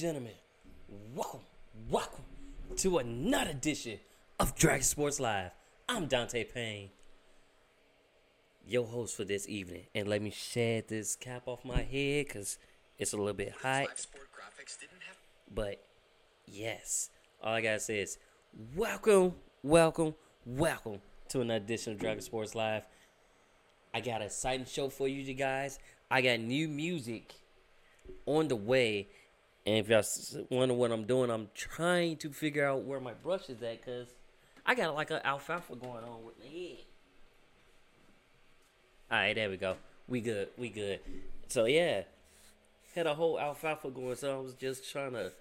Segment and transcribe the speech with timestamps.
[0.00, 0.30] Gentlemen,
[1.12, 1.40] welcome,
[1.90, 2.22] welcome
[2.76, 3.98] to another edition
[4.38, 5.50] of Dragon Sports Live.
[5.88, 6.90] I'm Dante Payne,
[8.64, 9.86] your host for this evening.
[9.96, 12.60] And let me shed this cap off my head because
[12.96, 13.88] it's a little bit hot.
[15.52, 15.82] But
[16.46, 17.10] yes,
[17.42, 18.18] all I gotta say is
[18.76, 19.34] welcome,
[19.64, 20.14] welcome,
[20.46, 21.00] welcome
[21.30, 22.84] to another edition of Dragon Sports Live.
[23.92, 25.80] I got an exciting show for you guys.
[26.08, 27.34] I got new music
[28.26, 29.08] on the way.
[29.66, 33.48] And if y'all wonder what I'm doing, I'm trying to figure out where my brush
[33.48, 34.08] is at because
[34.64, 36.78] I got like an alfalfa going on with my head.
[39.10, 39.76] All right, there we go.
[40.06, 40.48] We good.
[40.56, 41.00] We good.
[41.48, 42.02] So yeah,
[42.94, 44.16] had a whole alfalfa going.
[44.16, 45.32] So I was just trying to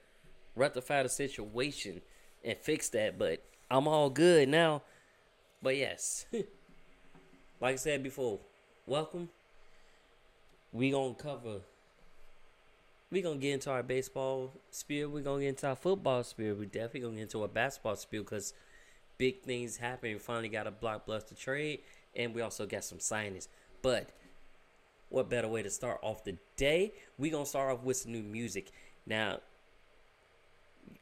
[0.56, 2.02] rectify the situation
[2.44, 3.18] and fix that.
[3.18, 4.84] But I'm all good now.
[5.62, 6.26] But yes,
[7.62, 8.40] like I said before,
[8.86, 9.30] welcome.
[10.72, 11.62] We gonna cover.
[13.09, 15.09] We gonna get into our baseball spiel.
[15.09, 16.55] We're gonna get into our football spiel.
[16.55, 18.53] We're definitely gonna get into a basketball spiel because
[19.17, 20.11] big things happen.
[20.11, 21.80] We finally got a blockbuster trade,
[22.16, 23.47] and we also got some signings.
[23.81, 24.11] But
[25.09, 26.94] what better way to start off the day?
[27.17, 28.72] We gonna start off with some new music.
[29.06, 29.40] Now,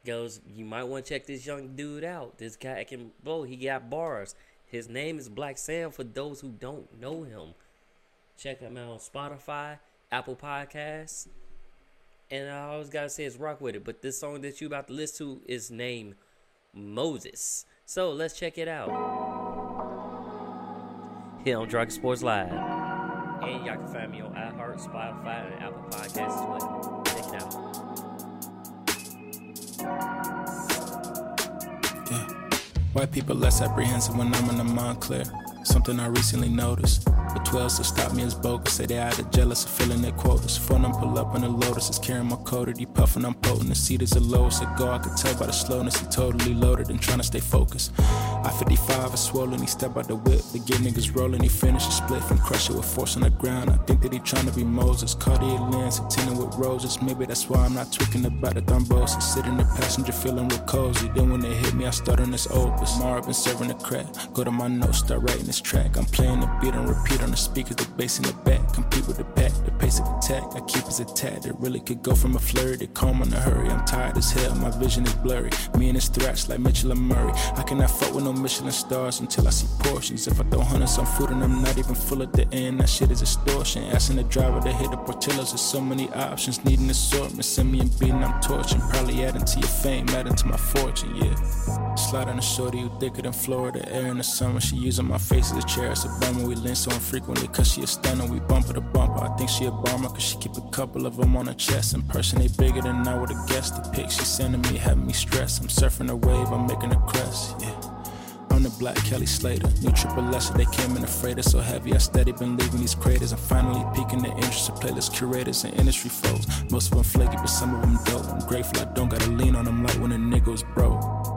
[0.04, 2.38] goes you might want to check this young dude out.
[2.38, 3.42] This guy can blow.
[3.42, 4.34] He got bars.
[4.66, 5.90] His name is Black Sam.
[5.90, 7.54] For those who don't know him,
[8.38, 9.78] check him out on Spotify,
[10.10, 11.28] Apple Podcasts,
[12.30, 13.84] and I always gotta say is rock with it.
[13.84, 16.14] But this song that you about to listen to is named
[16.74, 17.64] Moses.
[17.84, 18.88] So let's check it out.
[21.44, 22.50] Here on Dragon Sports Live.
[22.50, 27.02] And y'all can find me on iHeart, Spotify, and Apple Podcasts as well.
[27.06, 27.52] Check it out.
[32.10, 32.26] Yeah.
[32.92, 35.24] White people less apprehensive when I'm in the Montclair.
[35.62, 37.06] Something I recently noticed.
[37.36, 38.72] The 12s to stop me is bogus.
[38.72, 40.56] Say they either jealous or filling their quotas.
[40.56, 41.90] Phone them pull up in the Lotus.
[41.90, 42.78] Is carrying my coated.
[42.78, 43.68] He puffing, I'm potent.
[43.68, 44.62] The seat is the lowest.
[44.62, 46.00] It go, I could tell by the slowness.
[46.00, 47.92] He totally loaded and trying to stay focused.
[48.00, 49.60] I 55 is swollen.
[49.60, 50.40] He step out the whip.
[50.54, 51.42] The get niggas rolling.
[51.42, 53.68] He finish a split and crush it with force on the ground.
[53.68, 55.14] I think that he trying to be Moses.
[55.14, 57.02] Cartier lens, tinted with roses.
[57.02, 59.20] Maybe that's why I'm not tweaking about the thrombosis.
[59.20, 61.10] Sitting in the passenger feeling real cozy.
[61.14, 62.98] Then when they hit me, I start on this opus.
[62.98, 64.06] Marvin serving the crack.
[64.32, 65.98] Go to my notes, start writing this track.
[65.98, 67.76] I'm playing the beat and repeat on the speakers.
[67.76, 68.62] The bass in the back.
[68.72, 69.52] Compete with the pack.
[69.64, 70.44] The pace of attack.
[70.54, 71.44] I keep his attack.
[71.44, 73.68] It really could go from a flurry to calm in a hurry.
[73.68, 74.54] I'm tired as hell.
[74.54, 75.50] My vision is blurry.
[75.76, 77.32] Me and his thrash like Mitchell and Murray.
[77.56, 80.26] I cannot fuck with no Michelin stars until I see portions.
[80.26, 82.88] If I throw hundreds on food and I'm not even full at the end, that
[82.88, 83.82] shit is extortion.
[83.84, 85.50] Asking the driver to hit the Portillo's.
[85.50, 86.64] There's so many options.
[86.64, 87.44] Needing assortment.
[87.44, 88.80] Send me a beating, I'm torching.
[88.80, 91.34] Probably adding to your fame, adding to my fortune, yeah.
[91.96, 93.86] Slide on the shorty you thicker than Florida.
[93.90, 94.60] Air in the summer.
[94.60, 95.90] She using my face as a chair.
[95.90, 96.46] It's a bummer.
[96.46, 98.26] We link so infrequently cause she a stunner.
[98.26, 99.24] We bumper to bumper.
[99.24, 101.94] I think she a bomber cause she keep a couple of them on her chest.
[101.94, 103.82] In person, they bigger than I would've guessed.
[103.82, 105.62] The pics she sending me having me stressed.
[105.62, 107.74] I'm surfing a wave, I'm making a crest, yeah.
[108.50, 109.68] I'm the black Kelly Slater.
[109.82, 111.94] New triple lesser, they came in a freighter so heavy.
[111.94, 113.32] I steady been leaving these craters.
[113.32, 116.46] I'm finally peaking the interest of playlist curators and industry folks.
[116.70, 118.28] Most of them flaky, but some of them dope.
[118.32, 121.35] I'm grateful I don't gotta lean on them like when a nigga was broke.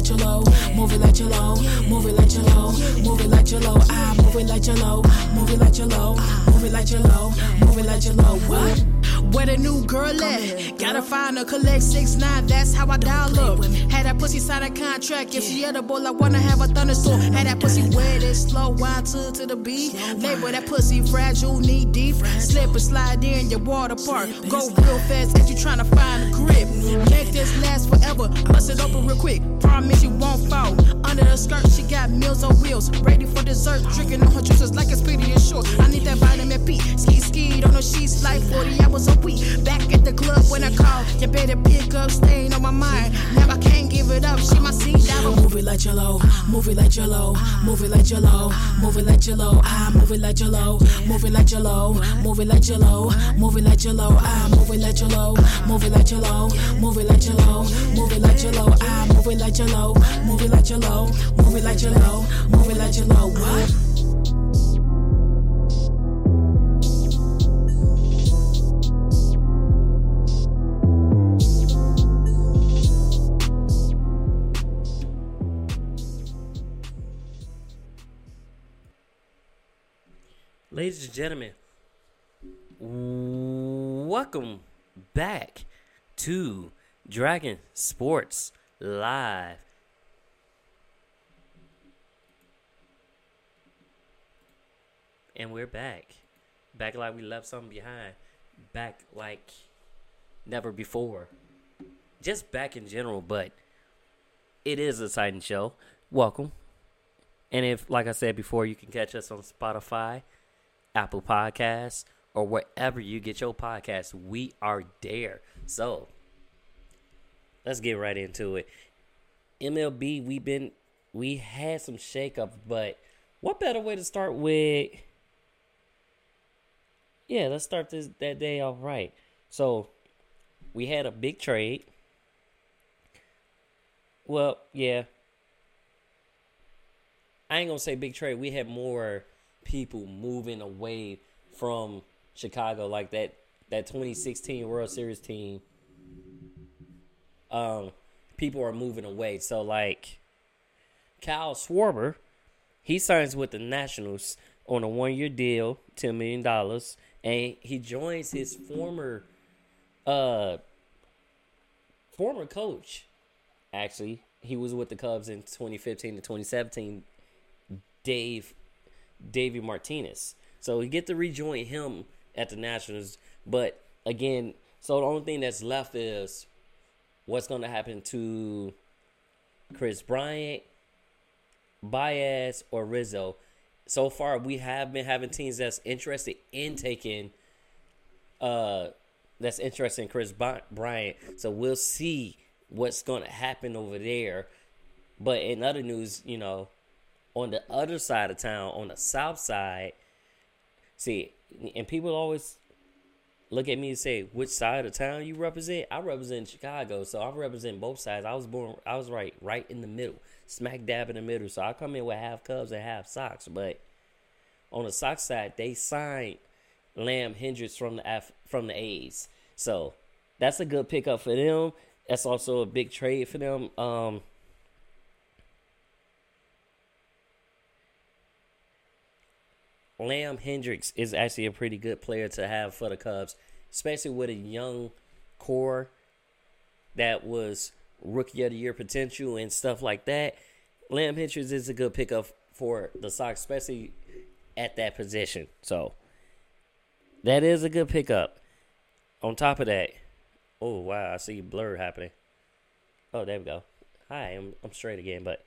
[0.00, 0.44] It like jello,
[0.74, 1.56] move it like low,
[1.86, 3.76] move it like low, move it like jello.
[3.90, 5.02] Ah, move it like jello,
[5.34, 6.16] move it like jello,
[6.46, 7.30] move it like jello,
[7.60, 8.38] move it like jello.
[8.48, 8.89] What?
[9.32, 10.78] Where the new girl at?
[10.78, 12.46] Gotta find her, collect six nine.
[12.46, 13.64] That's how I dial up.
[13.90, 15.34] Had that pussy sign a contract.
[15.34, 17.20] If she edible, I wanna have a thunderstorm.
[17.20, 19.94] Had that pussy wet and slow, wind to to the beat.
[20.18, 22.16] Label that pussy fragile, knee deep.
[22.40, 24.30] Slip and slide in your water park.
[24.48, 26.68] Go real fast if you tryna find a grip.
[27.10, 28.28] Make this last forever.
[28.46, 29.42] Bust it open real quick.
[29.60, 30.72] Promise you won't fall.
[31.04, 32.90] Under the skirt, she got meals on wheels.
[33.00, 35.66] Ready for dessert, drinking on her juices like it's pretty and short.
[35.78, 36.78] I need that vitamin P.
[36.96, 39.64] Ski ski on the sheets like 40 hours a week.
[39.64, 43.14] Back at the club when I call, you better pick up, staying on my mind.
[43.34, 44.38] Now I can't give it up.
[44.40, 45.30] She my seat diver.
[45.40, 47.34] Move it like jello, move it like jello,
[47.64, 49.60] move it like jello, move it like jello.
[49.64, 51.92] I move it like jello, move it like jello,
[52.22, 54.16] move it like jello, move it like jello.
[54.18, 55.34] I move it like jello,
[55.66, 56.48] move it like jello,
[56.80, 57.64] move it like jello,
[57.94, 58.74] move it like jello.
[58.80, 62.76] I move it like jello, move it like jello, move it like jello, move it
[62.76, 63.28] like jello.
[63.28, 63.89] What?
[80.80, 81.50] Ladies and gentlemen,
[82.78, 84.60] welcome
[85.12, 85.66] back
[86.16, 86.72] to
[87.06, 88.50] Dragon Sports
[88.80, 89.58] Live.
[95.36, 96.14] And we're back.
[96.74, 98.14] Back like we left something behind.
[98.72, 99.50] Back like
[100.46, 101.28] never before.
[102.22, 103.52] Just back in general, but
[104.64, 105.74] it is a Titan show.
[106.10, 106.52] Welcome.
[107.52, 110.22] And if, like I said before, you can catch us on Spotify,
[110.94, 112.04] Apple Podcasts,
[112.34, 115.40] or wherever you get your podcasts, we are there.
[115.66, 116.08] So
[117.64, 118.68] let's get right into it.
[119.60, 120.72] MLB, we've been
[121.12, 122.98] we had some shakeups, but
[123.40, 124.90] what better way to start with?
[127.26, 129.12] Yeah, let's start this that day off right.
[129.48, 129.88] So
[130.72, 131.84] we had a big trade.
[134.26, 135.04] Well, yeah.
[137.48, 138.34] I ain't gonna say big trade.
[138.34, 139.24] We had more
[139.64, 141.20] people moving away
[141.56, 142.02] from
[142.34, 143.34] Chicago, like that
[143.70, 145.60] that 2016 World Series team.
[147.50, 147.90] Um,
[148.36, 149.38] people are moving away.
[149.38, 150.18] So like,
[151.22, 152.14] Kyle Schwarber,
[152.82, 154.36] he signs with the Nationals
[154.66, 159.24] on a one year deal, ten million dollars, and he joins his former,
[160.06, 160.58] uh,
[162.16, 163.06] former coach.
[163.72, 167.02] Actually, he was with the Cubs in 2015 to 2017.
[168.02, 168.54] Dave
[169.30, 170.34] Davey Martinez.
[170.60, 173.18] So we get to rejoin him at the Nationals.
[173.46, 176.46] But again, so the only thing that's left is
[177.26, 178.74] what's going to happen to
[179.74, 180.62] Kris Bryant,
[181.82, 183.36] Baez, or Rizzo.
[183.86, 187.30] So far, we have been having teams that's interested in taking,
[188.40, 188.88] uh,
[189.38, 191.16] that's interested in Kris Bryant.
[191.36, 192.36] So we'll see
[192.68, 194.46] what's going to happen over there.
[195.18, 196.68] But in other news, you know,
[197.34, 199.92] on the other side of town, on the south side,
[200.96, 201.32] see,
[201.74, 202.56] and people always
[203.50, 205.86] look at me and say, which side of town you represent?
[205.90, 208.24] I represent Chicago, so I represent both sides.
[208.26, 211.48] I was born, I was right, right in the middle, smack dab in the middle.
[211.48, 213.48] So I come in with half Cubs and half Sox.
[213.48, 213.80] But
[214.70, 216.38] on the Sox side, they signed
[216.96, 219.94] Liam Hendriks from the F, from the A's, so
[220.38, 221.72] that's a good pickup for them.
[222.08, 223.70] That's also a big trade for them.
[223.78, 224.22] Um,
[230.00, 233.36] Liam Hendriks is actually a pretty good player to have for the Cubs,
[233.70, 234.90] especially with a young
[235.38, 235.90] core
[236.96, 240.34] that was rookie of the year potential and stuff like that.
[240.90, 243.92] Liam Hendriks is a good pickup for the Sox, especially
[244.56, 245.48] at that position.
[245.62, 245.94] So
[247.22, 248.38] that is a good pickup.
[249.22, 249.90] On top of that,
[250.62, 252.10] oh wow, I see blur happening.
[253.12, 253.64] Oh, there we go.
[254.08, 255.44] Hi, I'm I'm straight again, but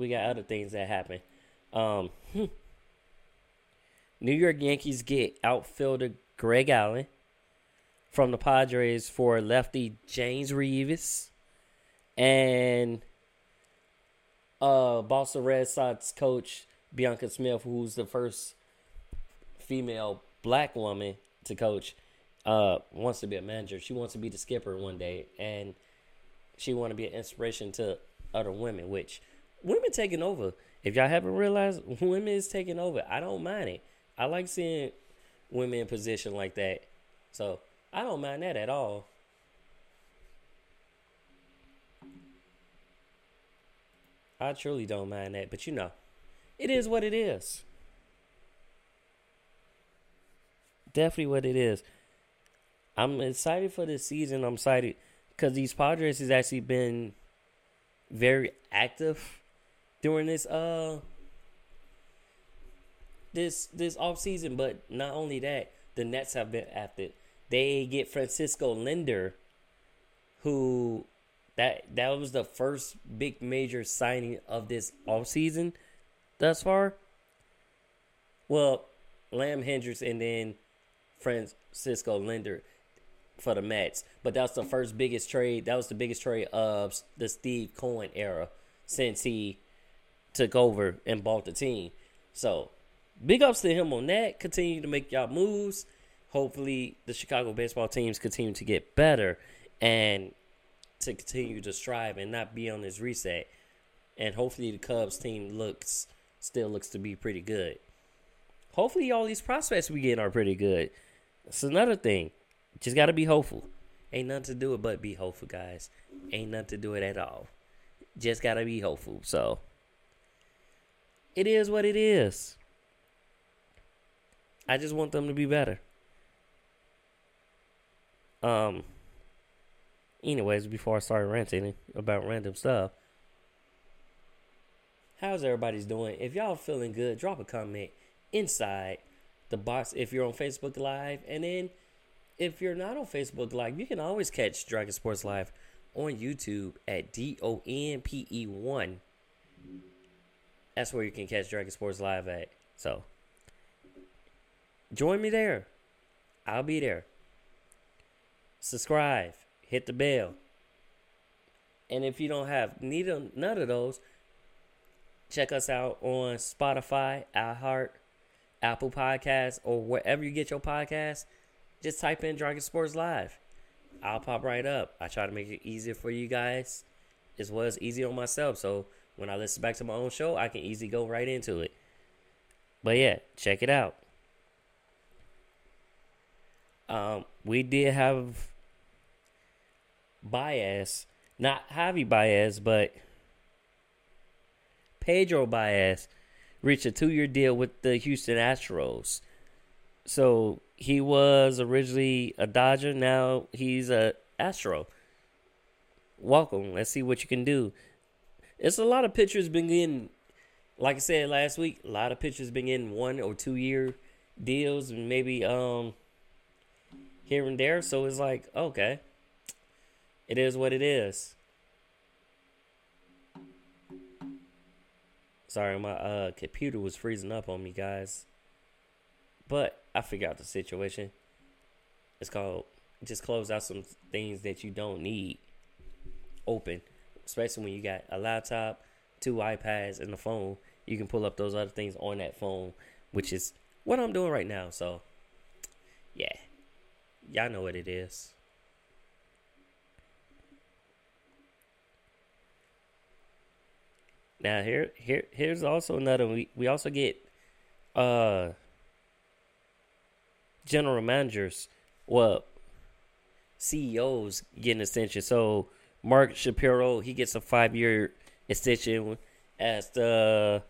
[0.00, 1.20] we got other things that happen.
[1.72, 2.10] Um,
[4.20, 7.06] New York Yankees get outfielder Greg Allen
[8.10, 11.30] from the Padres for lefty James Reeves
[12.18, 13.02] and
[14.60, 18.54] uh, Boston Red Sox coach Bianca Smith, who's the first
[19.58, 21.94] female black woman to coach,
[22.44, 23.78] uh, wants to be a manager.
[23.78, 25.74] She wants to be the skipper one day, and
[26.56, 27.98] she want to be an inspiration to
[28.34, 28.88] other women.
[28.88, 29.22] Which
[29.62, 30.52] women taking over.
[30.82, 33.04] If y'all haven't realized, women is taking over.
[33.08, 33.84] I don't mind it.
[34.16, 34.92] I like seeing
[35.50, 36.84] women in position like that.
[37.32, 37.60] So
[37.92, 39.06] I don't mind that at all.
[44.40, 45.90] I truly don't mind that, but you know,
[46.58, 47.62] it is what it is.
[50.92, 51.82] Definitely what it is.
[52.96, 54.44] I'm excited for this season.
[54.44, 54.96] I'm excited
[55.30, 57.12] because these Padres has actually been
[58.10, 59.39] very active
[60.02, 60.98] during this uh
[63.32, 64.56] this this off season.
[64.56, 67.12] But not only that, the Mets have been active.
[67.48, 69.32] They get Francisco Lindor,
[70.42, 71.06] who
[71.56, 75.72] that that was the first big major signing of this off season
[76.38, 76.94] thus far.
[78.48, 78.86] Well,
[79.32, 80.54] Liam Hendriks and then
[81.20, 82.62] Francisco Lindor
[83.38, 85.64] for the Mets, but that was the first biggest trade.
[85.66, 88.48] That was the biggest trade of the Steve Cohen era
[88.86, 89.60] since he
[90.32, 91.90] took over and bought the team.
[92.32, 92.70] So,
[93.24, 94.40] big ups to him on that.
[94.40, 95.86] Continue to make y'all moves.
[96.30, 99.38] Hopefully, the Chicago baseball teams continue to get better
[99.80, 100.32] and
[101.00, 103.48] to continue to strive and not be on this reset.
[104.16, 106.06] And hopefully the Cubs team looks
[106.38, 107.78] still looks to be pretty good.
[108.72, 110.90] Hopefully all these prospects we get are pretty good.
[111.46, 112.30] It's another thing.
[112.80, 113.68] Just gotta be hopeful.
[114.12, 115.90] Ain't nothing to do it but be hopeful, guys.
[116.32, 117.48] Ain't nothing to do it at all.
[118.18, 119.20] Just gotta be hopeful.
[119.24, 119.58] So
[121.34, 122.56] it is what it is.
[124.68, 125.80] I just want them to be better.
[128.42, 128.84] Um
[130.22, 132.92] anyways, before I start ranting about random stuff,
[135.20, 136.16] how's everybody's doing?
[136.20, 137.90] If y'all feeling good, drop a comment
[138.32, 138.98] inside
[139.50, 141.20] the box if you're on Facebook Live.
[141.28, 141.70] And then
[142.38, 145.52] if you're not on Facebook Live, you can always catch Dragon Sports Live
[145.94, 149.00] on YouTube at D O N P E 1.
[150.76, 152.48] That's where you can catch Dragon Sports Live at.
[152.76, 153.04] So
[154.94, 155.66] join me there.
[156.46, 157.04] I'll be there.
[158.60, 159.34] Subscribe
[159.70, 160.34] hit the bell.
[161.88, 164.00] And if you don't have neither none of those,
[165.30, 167.90] check us out on Spotify, iHeart,
[168.60, 171.24] Apple Podcasts, or wherever you get your podcasts.
[171.82, 173.38] Just type in Dragon Sports Live.
[174.02, 174.94] I'll pop right up.
[175.00, 176.84] I try to make it easier for you guys
[177.38, 178.58] as well as easy on myself.
[178.58, 178.86] So
[179.20, 181.74] when I listen back to my own show, I can easily go right into it.
[182.82, 183.96] But yeah, check it out.
[186.88, 188.48] Um, we did have
[190.22, 191.06] Baez,
[191.38, 192.94] not Javi Baez, but
[195.00, 196.08] Pedro Baez
[196.62, 199.20] reached a two year deal with the Houston Astros.
[200.06, 204.86] So he was originally a Dodger, now he's a Astro.
[206.18, 206.72] Welcome.
[206.72, 207.72] Let's see what you can do.
[208.60, 210.10] It's a lot of pitchers been getting,
[210.78, 213.94] like I said last week, a lot of pitchers been getting one or two year
[214.42, 215.94] deals, and maybe um
[217.24, 217.80] here and there.
[217.80, 219.00] So it's like okay,
[220.28, 221.34] it is what it is.
[225.48, 228.26] Sorry, my uh, computer was freezing up on me, guys.
[229.48, 231.10] But I figured out the situation.
[232.20, 232.66] It's called
[233.02, 235.38] just close out some things that you don't need
[236.46, 236.82] open,
[237.30, 238.82] especially when you got a laptop,
[239.20, 240.56] two iPads, and a phone.
[240.86, 242.72] You can pull up those other things on that phone,
[243.12, 243.52] which is
[243.84, 244.70] what I'm doing right now.
[244.70, 245.02] So,
[246.14, 246.32] yeah,
[247.30, 248.34] y'all know what it is.
[254.42, 257.22] Now here here here's also another we we also get
[257.94, 258.50] uh
[260.64, 261.68] general managers
[262.06, 262.44] well
[263.58, 265.20] CEOs getting extension.
[265.20, 265.68] So
[266.02, 268.12] Mark Shapiro he gets a five year
[268.48, 269.18] extension
[269.58, 270.62] as the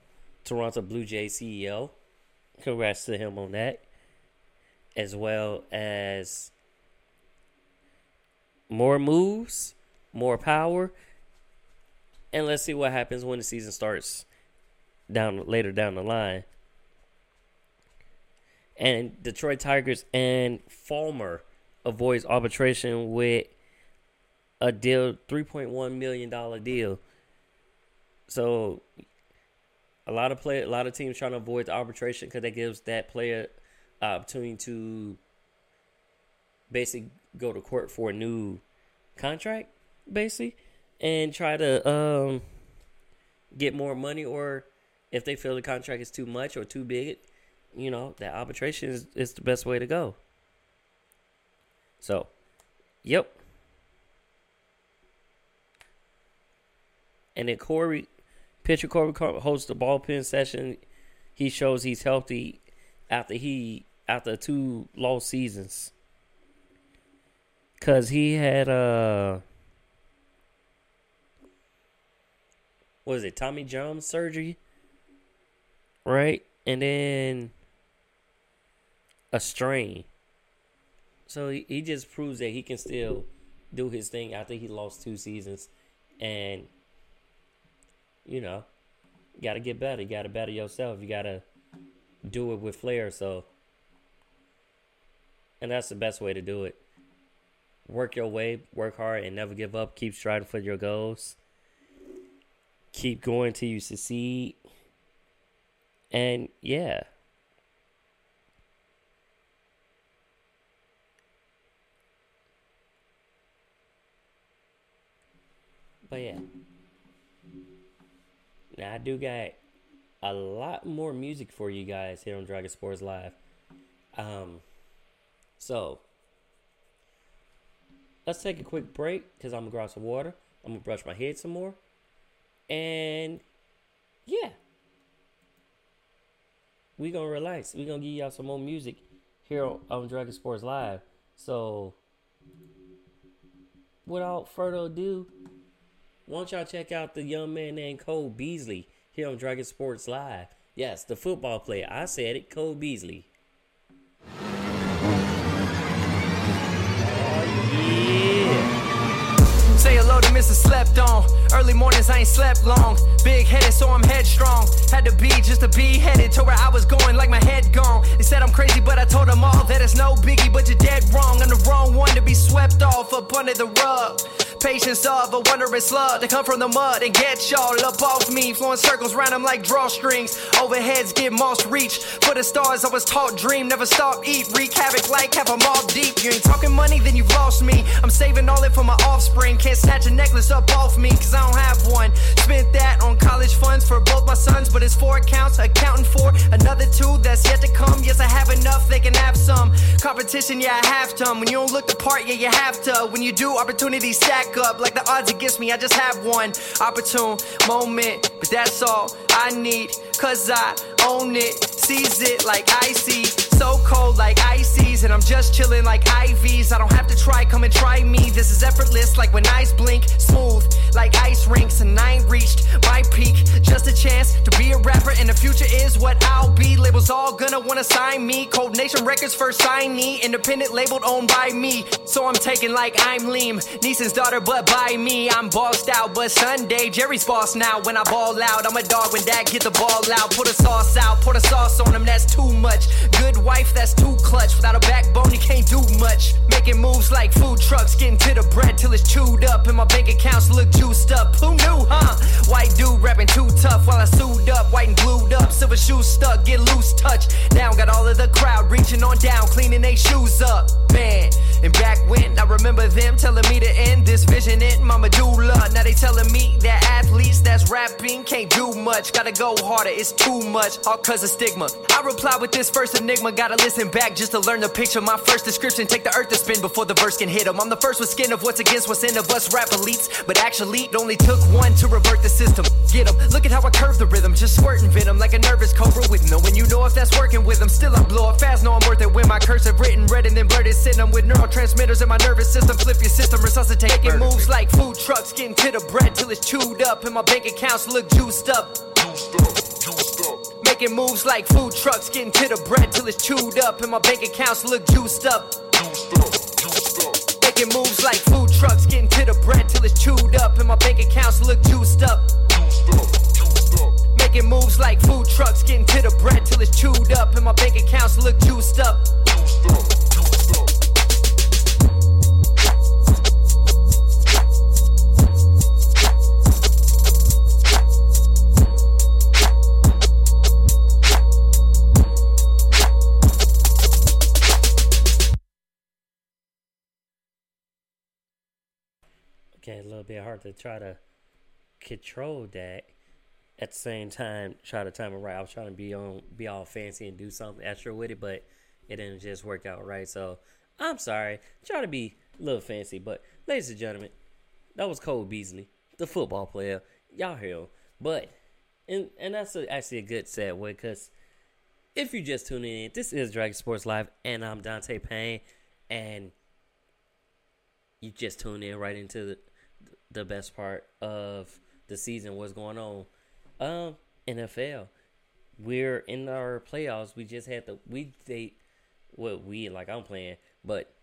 [0.45, 1.91] Toronto Blue Jay CEO.
[2.63, 3.81] Congrats to him on that.
[4.97, 6.51] As well as
[8.69, 9.75] more moves,
[10.13, 10.93] more power
[12.33, 14.25] and let's see what happens when the season starts
[15.11, 16.45] down later down the line.
[18.77, 21.43] And Detroit Tigers and Fulmer
[21.85, 23.47] avoids arbitration with
[24.61, 26.99] a deal, three point one million dollar deal.
[28.29, 28.83] So
[30.07, 32.55] a lot of play, a lot of teams trying to avoid the arbitration because that
[32.55, 33.49] gives that player
[34.03, 35.17] opportunity to
[36.71, 38.61] basically go to court for a new
[39.17, 39.69] contract,
[40.11, 40.57] basically
[41.01, 42.43] and try to um
[43.57, 44.65] get more money, or
[45.11, 47.19] if they feel the contract is too much or too big,
[47.77, 50.15] you know, that arbitration is, is the best way to go.
[51.99, 52.29] So,
[53.03, 53.40] yep.
[57.41, 58.07] And then Corey,
[58.65, 60.77] pitcher Corey hosts the bullpen session.
[61.35, 62.61] He shows he's healthy
[63.09, 65.93] after he after two lost seasons.
[67.81, 69.39] Cause he had uh
[73.05, 74.59] what is it, Tommy John surgery?
[76.05, 76.45] Right?
[76.67, 77.53] And then
[79.33, 80.05] a strain.
[81.27, 83.25] So he, he just proves that he can still
[83.73, 85.71] do his thing after he lost two seasons.
[86.21, 86.67] And
[88.25, 88.65] you know,
[89.35, 90.03] you gotta get better.
[90.03, 91.01] You gotta better yourself.
[91.01, 91.43] You gotta
[92.29, 93.11] do it with flair.
[93.11, 93.45] So
[95.61, 96.77] and that's the best way to do it.
[97.89, 99.97] Work your way, work hard, and never give up.
[99.97, 101.37] Keep striving for your goals.
[102.93, 104.55] Keep going till you succeed.
[106.13, 107.03] And yeah.
[116.09, 116.39] But yeah.
[118.83, 119.53] I do got
[120.23, 123.33] a lot more music for you guys here on Dragon Sports Live.
[124.17, 124.61] Um
[125.59, 126.01] so
[128.27, 130.35] let's take a quick break because I'm gonna grab some water.
[130.65, 131.75] I'm gonna brush my head some more.
[132.69, 133.41] And
[134.27, 134.51] yeah.
[136.97, 137.75] We gonna relax.
[137.75, 138.97] We gonna give y'all some more music
[139.49, 141.01] here on Dragon Sports Live.
[141.35, 141.95] So
[144.07, 145.27] without further ado,
[146.31, 150.07] why don't y'all check out the young man named Cole Beasley here on Dragon Sports
[150.07, 150.47] Live?
[150.77, 151.89] Yes, the football player.
[151.91, 153.27] I said it, Cole Beasley.
[159.77, 160.53] Say hello to Mr.
[160.53, 161.27] Slept On.
[161.53, 162.97] Early mornings, I ain't slept long.
[163.25, 164.69] Big headed, so I'm headstrong.
[164.93, 167.73] Had to be just to be headed to where I was going, like my head
[167.73, 168.07] gone.
[168.19, 170.79] They said I'm crazy, but I told them all that it's no biggie, but you're
[170.79, 171.43] dead wrong.
[171.43, 174.21] I'm the wrong one to be swept off up under the rug.
[174.61, 178.31] Patience of a wondrous slug to come from the mud and get y'all up off
[178.31, 178.53] me.
[178.53, 180.39] Flowing circles round them like drawstrings.
[180.53, 182.05] Overheads get moss reach.
[182.23, 185.57] For the stars, I was taught dream, never stop, eat, wreak havoc like have a
[185.57, 186.23] mob deep.
[186.23, 187.85] You ain't talking money, then you've lost me.
[188.03, 189.57] I'm saving all it for my offspring.
[189.57, 192.15] Can't snatch a necklace up off me, cause I don't have one.
[192.37, 196.33] Spent that on college funds for both my sons, but it's four accounts, accounting for
[196.53, 198.03] another two that's yet to come.
[198.05, 199.73] Yes, I have enough, they can have some.
[200.01, 201.01] Competition, yeah, I have.
[201.21, 203.09] When you don't look the part, yeah, you have to.
[203.11, 205.73] When you do, opportunities stack up like the odds against me.
[205.73, 209.93] I just have one opportune moment, but that's all I need.
[210.21, 210.77] Cause I
[211.09, 213.25] own it, seize it like I see.
[213.25, 216.73] So cold like ices, and I'm just chilling like IVs.
[216.73, 218.29] I don't have to try, come and try me.
[218.29, 221.81] This is effortless like when eyes blink, smooth like ice rinks.
[221.81, 225.13] And I ain't reached my peak, just a chance to be a rapper.
[225.19, 226.77] And the future is what I'll be.
[226.77, 228.45] Labels all gonna wanna sign me.
[228.45, 231.87] Cold Nation Records first signee, independent labeled owned by me.
[232.05, 235.31] So I'm taking like I'm Liam, Neeson's daughter, but by me.
[235.31, 237.81] I'm bossed out, but Sunday, Jerry's boss now.
[237.81, 240.97] When I ball out, I'm a dog when dad get the ball Put a sauce
[240.97, 242.89] out, put a sauce on him, that's too much.
[243.13, 244.57] Good wife, that's too clutch.
[244.57, 246.35] Without a backbone, you can't do much.
[246.51, 249.67] Making moves like food trucks, getting to the bread till it's chewed up.
[249.67, 251.37] And my bank accounts look juiced up.
[251.37, 252.17] Who knew, huh?
[252.51, 255.53] White dude rapping too tough while I sued up, white and glued up.
[255.53, 257.27] Silver shoes stuck, get loose touch.
[257.53, 260.71] Now got all of the crowd reaching on down, cleaning they shoes up.
[260.93, 261.31] Man,
[261.63, 265.69] and back when I remember them telling me to end this vision in my medulla.
[265.73, 269.13] Now they telling me that athletes that's rapping can't do much.
[269.13, 271.69] Gotta go harder, it's too much, all cause of stigma.
[271.91, 273.33] I reply with this first enigma.
[273.33, 275.01] Gotta listen back just to learn the picture.
[275.01, 277.61] My first description, take the earth to spin before the verse can hit hit 'em.
[277.61, 280.09] I'm the first with skin of what's against what's in of us rap elites.
[280.27, 282.65] But actually, it only took one to revert the system.
[282.93, 284.35] Get Get 'em, look at how I curve the rhythm.
[284.35, 287.63] Just squirting venom like a nervous cobra with knowing you know if that's working with
[287.63, 287.71] 'em.
[287.71, 290.27] Still, I blow up fast, know I'm worth it when my curse cursive written, red,
[290.27, 290.75] and then blurted.
[290.75, 292.77] Sitting 'em with neurotransmitters in my nervous system.
[292.77, 294.03] Flip your system, resuscitate.
[294.03, 297.05] Making moves like food trucks, getting to the bread till it's chewed up.
[297.05, 298.67] And my bank accounts look juiced up.
[300.65, 303.81] Making moves like food trucks, getting to the bread till it's chewed up.
[303.83, 305.53] And my bank accounts look juiced up.
[305.73, 307.43] Juiced up, juiced up.
[307.43, 310.59] Making moves like food trucks, getting to the bread till it's chewed up.
[310.59, 312.29] And my bank accounts look juiced up.
[312.49, 313.93] Juiced up.
[314.19, 317.35] Making moves like food trucks, getting to the bread till it's chewed up.
[317.35, 319.07] And my bank accounts look juiced up.
[319.29, 320.00] Okay, a
[340.01, 340.97] little bit hard to try to
[341.81, 342.85] control that.
[343.59, 345.37] at the same time try to time it right.
[345.37, 348.21] I was trying to be on be all fancy and do something extra with it,
[348.21, 348.45] but
[348.89, 350.09] it didn't just work out right.
[350.09, 350.39] So
[350.79, 351.41] I'm sorry.
[351.65, 354.11] Try to be a little fancy, but ladies and gentlemen,
[354.77, 356.83] that was Cole Beasley, the football player.
[357.15, 357.67] Y'all hear.
[358.01, 358.31] But
[358.89, 361.11] and and that's a, actually a good segue because
[361.95, 365.41] if you just tuning in, this is Dragon Sports Live, and I'm Dante Payne,
[365.91, 366.31] and
[368.01, 369.39] you just tuned in right into the,
[370.11, 372.37] the best part of the season.
[372.37, 373.07] What's going on?
[373.59, 373.97] Um,
[374.27, 374.89] NFL.
[375.59, 377.15] We're in our playoffs.
[377.15, 378.55] We just had the we they
[379.11, 380.95] what we like I'm playing, but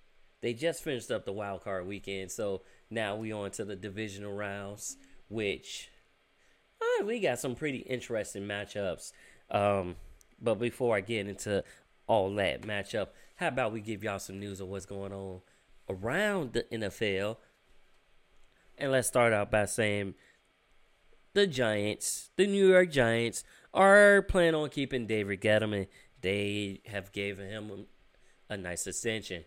[0.42, 4.34] they just finished up the wild card weekend, so now we on to the divisional
[4.34, 4.98] rounds,
[5.30, 5.90] which
[6.82, 9.12] uh, we got some pretty interesting matchups.
[9.50, 9.96] Um,
[10.42, 11.64] but before I get into
[12.08, 15.42] all that matchup, how about we give y'all some news of what's going on
[15.90, 17.38] around the NFL?
[18.78, 20.14] And let's start out by saying
[21.34, 25.88] the Giants, the New York Giants, are planning on keeping David Gettleman.
[26.22, 27.86] They have given him
[28.50, 29.46] a, nice extension.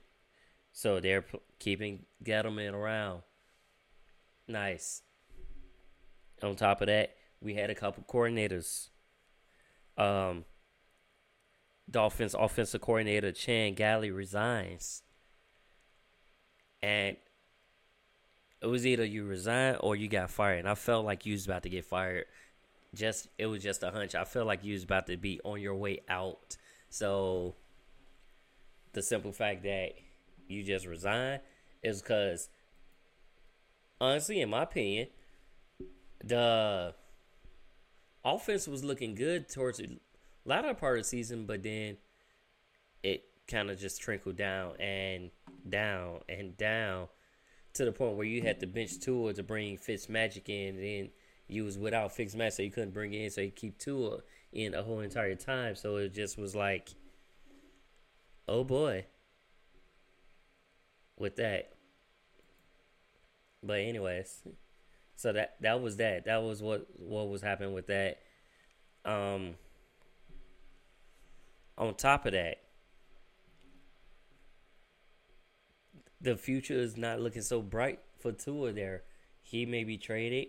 [0.72, 1.24] So they're
[1.58, 3.22] keeping Gettleman around.
[4.48, 5.02] Nice.
[6.42, 8.88] On top of that, we had a couple coordinators.
[9.96, 10.44] Um,
[11.90, 15.02] Dolphins offensive coordinator Chan Gailey resigns.
[16.82, 17.16] And
[18.62, 20.61] it was either you resign or you got fired.
[20.61, 22.27] And I felt like you was about to get fired.
[22.94, 24.14] Just it was just a hunch.
[24.14, 26.57] I felt like you was about to be on your way out.
[26.90, 27.55] So
[28.92, 29.94] the simple fact that
[30.49, 31.40] you just resign
[31.83, 32.49] is because
[34.01, 35.09] honestly, in my opinion,
[36.23, 36.94] the
[38.25, 39.99] offense was looking good towards the
[40.44, 41.96] latter part of the season, but then
[43.03, 45.31] it kind of just trickled down and
[45.68, 47.09] down and down
[47.74, 51.11] to the point where you had to bench Tua to bring Fitzmagic in, and then
[51.48, 54.18] you was without Fitzmagic, so you couldn't bring in, so you keep Tua
[54.52, 55.76] in the whole entire time.
[55.76, 56.90] So it just was like,
[58.48, 59.06] oh boy,
[61.18, 61.72] with that.
[63.62, 64.42] But anyways,
[65.16, 66.24] so that that was that.
[66.24, 68.18] That was what what was happening with that.
[69.04, 69.54] Um.
[71.78, 72.59] On top of that,
[76.20, 79.02] the future is not looking so bright for Tua there.
[79.42, 80.48] He may be traded,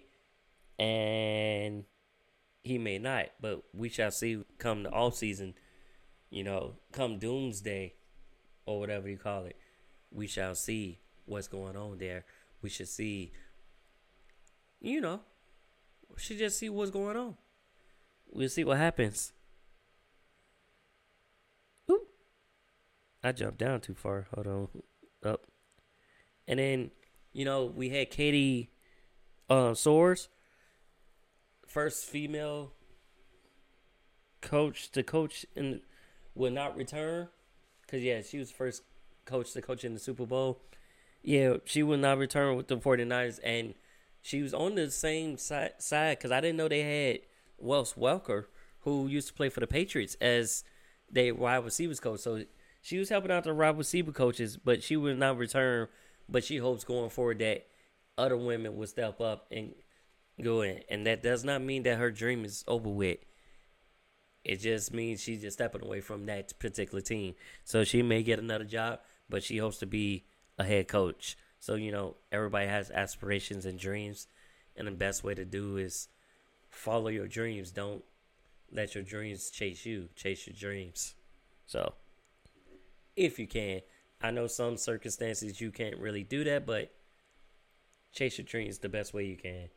[0.78, 1.86] and
[2.64, 3.28] he may not.
[3.40, 5.56] But we shall see come the off season.
[6.30, 7.94] You know, come doomsday,
[8.66, 9.58] or whatever you call it.
[10.12, 12.26] We shall see what's going on there.
[12.62, 13.32] We should see.
[14.80, 15.22] You know,
[16.10, 17.38] we should just see what's going on.
[18.30, 19.34] We'll see what happens.
[21.90, 22.08] Oop.
[23.24, 24.28] I jumped down too far.
[24.34, 24.68] Hold on.
[25.24, 25.51] Up.
[26.48, 26.92] And then,
[27.34, 28.72] you know, we had Katie
[29.50, 30.30] uh, Sowers,
[31.68, 32.74] first female
[34.42, 35.82] coach to coach and
[36.36, 37.30] will not return.
[37.82, 38.84] Because, yeah, she was first
[39.26, 40.62] coach to coach in the Super Bowl.
[41.24, 43.40] Yeah, she will not return with the 49ers.
[43.44, 43.76] And
[44.22, 47.20] she was on the same side because I didn't know they had
[47.58, 48.46] Wes Welker,
[48.82, 50.64] who used to play for the Patriots, as
[51.10, 52.22] their wide receivers coach.
[52.22, 52.44] So
[52.82, 55.88] she was helping out the wide receiver coaches, but she will not return.
[56.32, 57.68] But she hopes going forward that
[58.18, 59.74] other women will step up and
[60.42, 60.80] go in.
[60.90, 63.20] And that does not mean that her dream is over with.
[64.44, 67.36] It just means she's just stepping away from that particular team.
[67.64, 70.26] So she may get another job, but she hopes to be
[70.58, 71.38] a head coach.
[71.60, 74.28] So, you know, everybody has aspirations and dreams.
[74.76, 76.08] And the best way to do is
[76.70, 77.72] follow your dreams.
[77.72, 78.04] Don't
[78.72, 80.10] let your dreams chase you.
[80.16, 81.14] Chase your dreams.
[81.68, 81.94] So,
[83.16, 83.82] if you can,
[84.24, 86.92] I know some circumstances you can't really do that, but
[88.14, 89.70] chase your dreams the best way you can.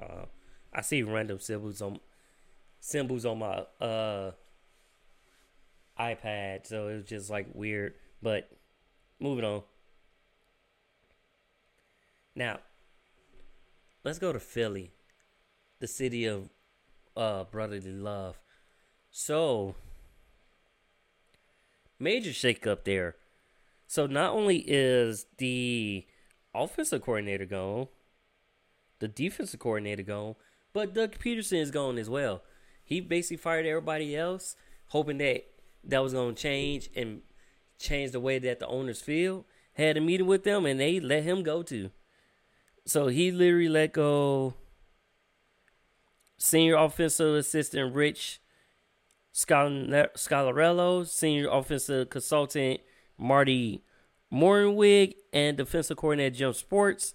[0.00, 0.26] Uh,
[0.72, 1.98] I see random symbols on
[2.80, 4.32] symbols on my uh
[5.98, 7.94] iPad, so it was just like weird.
[8.22, 8.50] But
[9.20, 9.62] moving on.
[12.34, 12.58] Now,
[14.02, 14.92] let's go to Philly,
[15.78, 16.48] the city of
[17.16, 18.38] uh, brotherly love.
[19.10, 19.74] So,
[21.98, 23.16] major shakeup there.
[23.86, 26.06] So, not only is the
[26.54, 27.88] offensive coordinator gone,
[28.98, 30.34] the defensive coordinator gone,
[30.72, 32.42] but Doug Pederson is gone as well.
[32.84, 34.56] He basically fired everybody else,
[34.88, 35.44] hoping that
[35.84, 37.22] that was going to change and
[37.78, 39.44] change the way that the owners feel.
[39.74, 41.90] Had a meeting with them, and they let him go too.
[42.86, 44.54] So he literally let go
[46.36, 48.40] senior offensive assistant Rich
[49.34, 52.80] Scangarello, senior offensive consultant
[53.18, 53.82] Marty
[54.32, 57.14] Mornhinweg and defensive coordinator Jim Schwartz,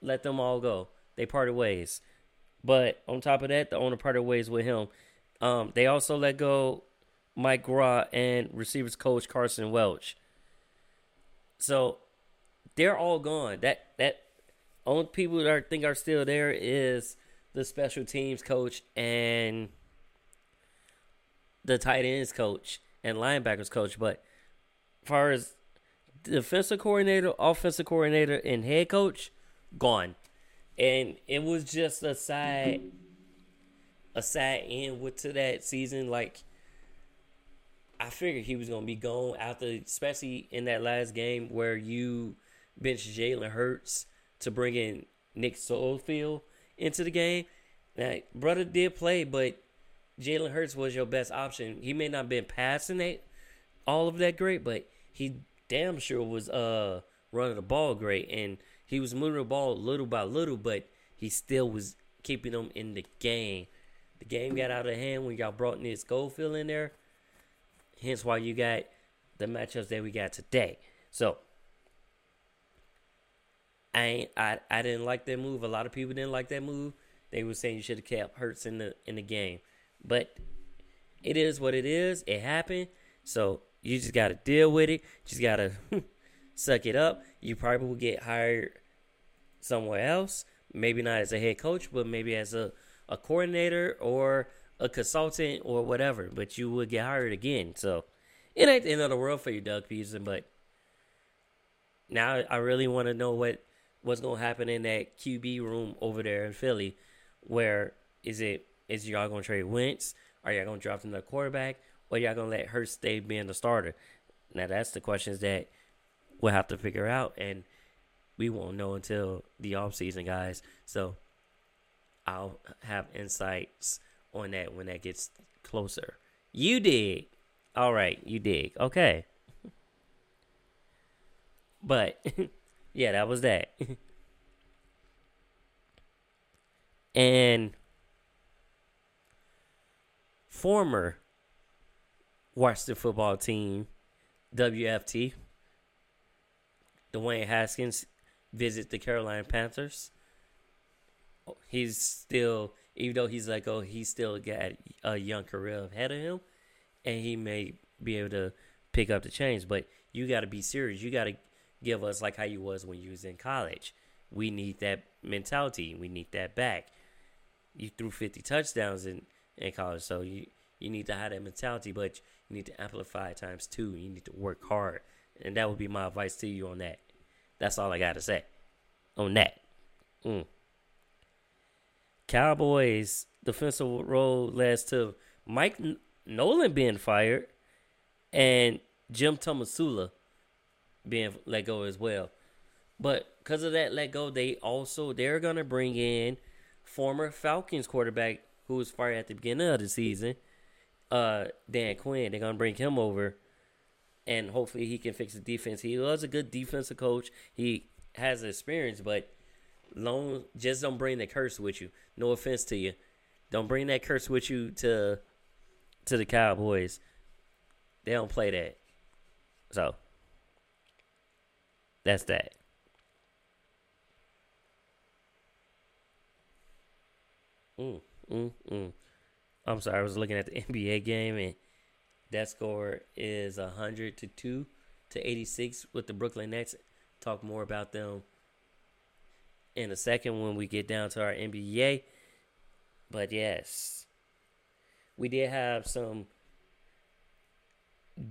[0.00, 0.88] let them all go.
[1.16, 2.00] They parted ways.
[2.64, 4.88] But on top of that, the owner parted ways with him.
[5.40, 6.84] Um, they also let go
[7.34, 10.16] Mike Groh and receivers coach Carson Welch.
[11.58, 11.98] So
[12.76, 13.58] they're all gone.
[13.60, 14.22] That that
[14.86, 17.16] only people that I think are still there is
[17.54, 19.68] the special teams coach and
[21.64, 23.98] the tight ends coach and linebackers coach.
[23.98, 24.22] But
[25.02, 25.54] as far as
[26.22, 29.30] defensive coordinator, offensive coordinator, and head coach,
[29.78, 30.14] gone.
[30.78, 32.80] And it was just a side
[34.14, 36.08] a sad end with to that season.
[36.08, 36.42] Like
[38.00, 42.36] I figured he was gonna be gone after especially in that last game where you
[42.80, 44.06] benched Jalen Hurts
[44.40, 46.42] to bring in Nick Schofield
[46.82, 47.46] into the game.
[47.96, 49.62] Now, brother did play, but
[50.20, 51.78] Jalen Hurts was your best option.
[51.80, 53.24] He may not have been passing it
[53.86, 55.36] all of that great, but he
[55.68, 60.06] damn sure was uh running the ball great and he was moving the ball little
[60.06, 63.66] by little, but he still was keeping them in the game.
[64.18, 66.92] The game got out of hand when y'all brought Nick Schofield in there.
[68.00, 68.82] Hence why you got
[69.38, 70.78] the matchups that we got today.
[71.10, 71.38] So
[73.94, 75.62] I ain't, I I didn't like that move.
[75.62, 76.94] A lot of people didn't like that move.
[77.30, 79.60] They were saying you should have kept Hurts in the in the game.
[80.04, 80.36] But
[81.22, 82.24] it is what it is.
[82.26, 82.88] It happened.
[83.24, 85.02] So you just gotta deal with it.
[85.24, 85.72] Just gotta
[86.54, 87.22] suck it up.
[87.40, 88.72] You probably will get hired
[89.60, 90.44] somewhere else.
[90.72, 92.72] Maybe not as a head coach, but maybe as a,
[93.08, 94.48] a coordinator or
[94.80, 96.30] a consultant or whatever.
[96.32, 97.74] But you would get hired again.
[97.76, 98.04] So
[98.54, 100.24] it ain't the end of the world for you, Doug Pederson.
[100.24, 100.46] But
[102.08, 103.62] now I really want to know what
[104.02, 106.96] what's gonna happen in that QB room over there in Philly.
[107.40, 108.66] Where is it?
[108.88, 110.14] Is y'all gonna trade Wentz?
[110.44, 111.76] Are y'all gonna draft another quarterback?
[112.10, 113.94] Or y'all gonna let Hurts stay being the starter?
[114.54, 115.68] Now that's the questions that
[116.40, 117.64] we'll have to figure out, and
[118.36, 120.62] we won't know until the off season, guys.
[120.84, 121.16] So
[122.26, 124.00] I'll have insights
[124.34, 125.30] on that when that gets
[125.62, 126.14] closer.
[126.52, 127.26] You dig.
[127.74, 128.76] All right, you dig.
[128.78, 129.26] Okay.
[131.84, 132.24] But
[132.92, 133.72] yeah, that was that.
[137.14, 137.72] and
[140.48, 141.18] former
[142.54, 143.86] Washington football team,
[144.54, 145.32] WFT,
[147.12, 148.06] Dwayne Haskins
[148.52, 150.10] visits the Carolina Panthers.
[151.46, 156.12] Oh, he's still, even though he's like, oh, he's still got a young career ahead
[156.12, 156.40] of him,
[157.04, 158.52] and he may be able to
[158.92, 159.64] pick up the chains.
[159.64, 161.02] But you got to be serious.
[161.02, 161.34] You got to
[161.82, 163.94] give us like how you was when you was in college.
[164.30, 165.94] We need that mentality.
[165.94, 166.88] We need that back.
[167.74, 169.22] You threw 50 touchdowns in,
[169.56, 170.46] in college, so you
[170.78, 173.94] you need to have that mentality, but you need to amplify times two.
[173.94, 175.00] You need to work hard,
[175.40, 176.98] and that would be my advice to you on that.
[177.58, 178.44] That's all I got to say
[179.16, 179.60] on that.
[180.24, 180.46] Mm.
[182.26, 185.14] Cowboys defensive role leads to
[185.46, 185.78] Mike
[186.26, 187.46] Nolan being fired
[188.32, 190.10] and Jim Tomsula
[191.08, 192.30] being let go as well.
[193.00, 196.36] But because of that let go, they also they're gonna bring in
[196.82, 200.36] former Falcons quarterback who was fired at the beginning of the season,
[201.10, 202.30] uh, Dan Quinn.
[202.30, 203.36] They're gonna bring him over,
[204.26, 205.80] and hopefully he can fix the defense.
[205.80, 207.30] He was a good defensive coach.
[207.52, 209.34] He has experience, but
[209.94, 211.90] long just don't bring the curse with you.
[212.16, 212.92] No offense to you,
[213.50, 215.18] don't bring that curse with you to
[216.04, 217.00] to the Cowboys.
[218.04, 218.78] They don't play that.
[219.70, 219.94] So
[222.04, 222.54] that's that.
[227.78, 228.92] Mm, mm, mm.
[229.66, 231.54] I'm sorry, I was looking at the NBA game and
[232.30, 234.66] that score is 100 to 2
[235.10, 236.76] to 86 with the Brooklyn Nets.
[237.20, 238.22] Talk more about them
[239.74, 242.04] in a second when we get down to our NBA.
[243.10, 244.06] But yes,
[245.16, 246.26] we did have some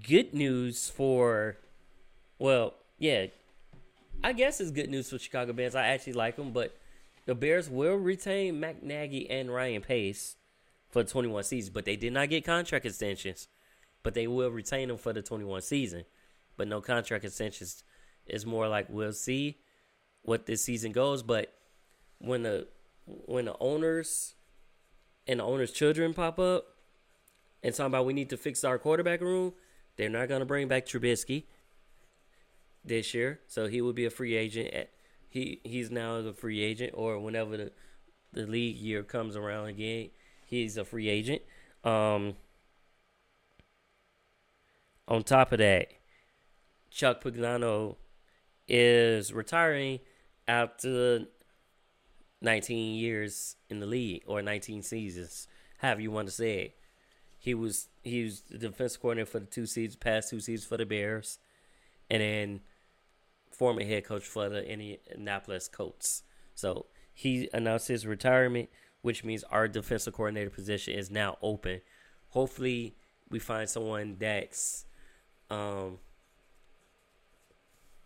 [0.07, 1.57] good news for,
[2.39, 3.27] well, yeah,
[4.23, 5.73] I guess it's good news for Chicago Bears.
[5.73, 6.77] I actually like them, but
[7.25, 10.35] the Bears will retain Matt Nagy and Ryan Pace
[10.89, 13.47] for the 21 season, but they did not get contract extensions.
[14.03, 16.05] But they will retain them for the 21 season,
[16.55, 17.83] but no contract extensions.
[18.27, 19.57] It's more like we'll see
[20.21, 21.23] what this season goes.
[21.23, 21.53] But
[22.19, 22.67] when the
[23.05, 24.35] when the owners
[25.27, 26.65] and the owners' children pop up
[27.63, 29.53] and talking about we need to fix our quarterback room,
[29.97, 31.45] they're not gonna bring back Trubisky
[32.83, 34.89] this year, so he will be a free agent.
[35.29, 37.71] He he's now a free agent, or whenever the
[38.33, 40.09] the league year comes around again,
[40.45, 41.41] he's a free agent.
[41.83, 42.35] Um,
[45.07, 45.89] on top of that,
[46.89, 47.97] Chuck Pagano
[48.67, 49.99] is retiring
[50.47, 51.25] after
[52.41, 55.47] 19 years in the league or 19 seasons,
[55.79, 56.75] however you want to say it.
[57.37, 60.77] He was he was the defense coordinator for the two seasons, past two seasons for
[60.77, 61.39] the Bears,
[62.09, 62.61] and then
[63.61, 66.23] former head coach for the Indianapolis Colts.
[66.55, 68.69] So he announced his retirement,
[69.03, 71.81] which means our defensive coordinator position is now open.
[72.29, 72.95] Hopefully,
[73.29, 74.85] we find someone that's
[75.51, 75.99] um,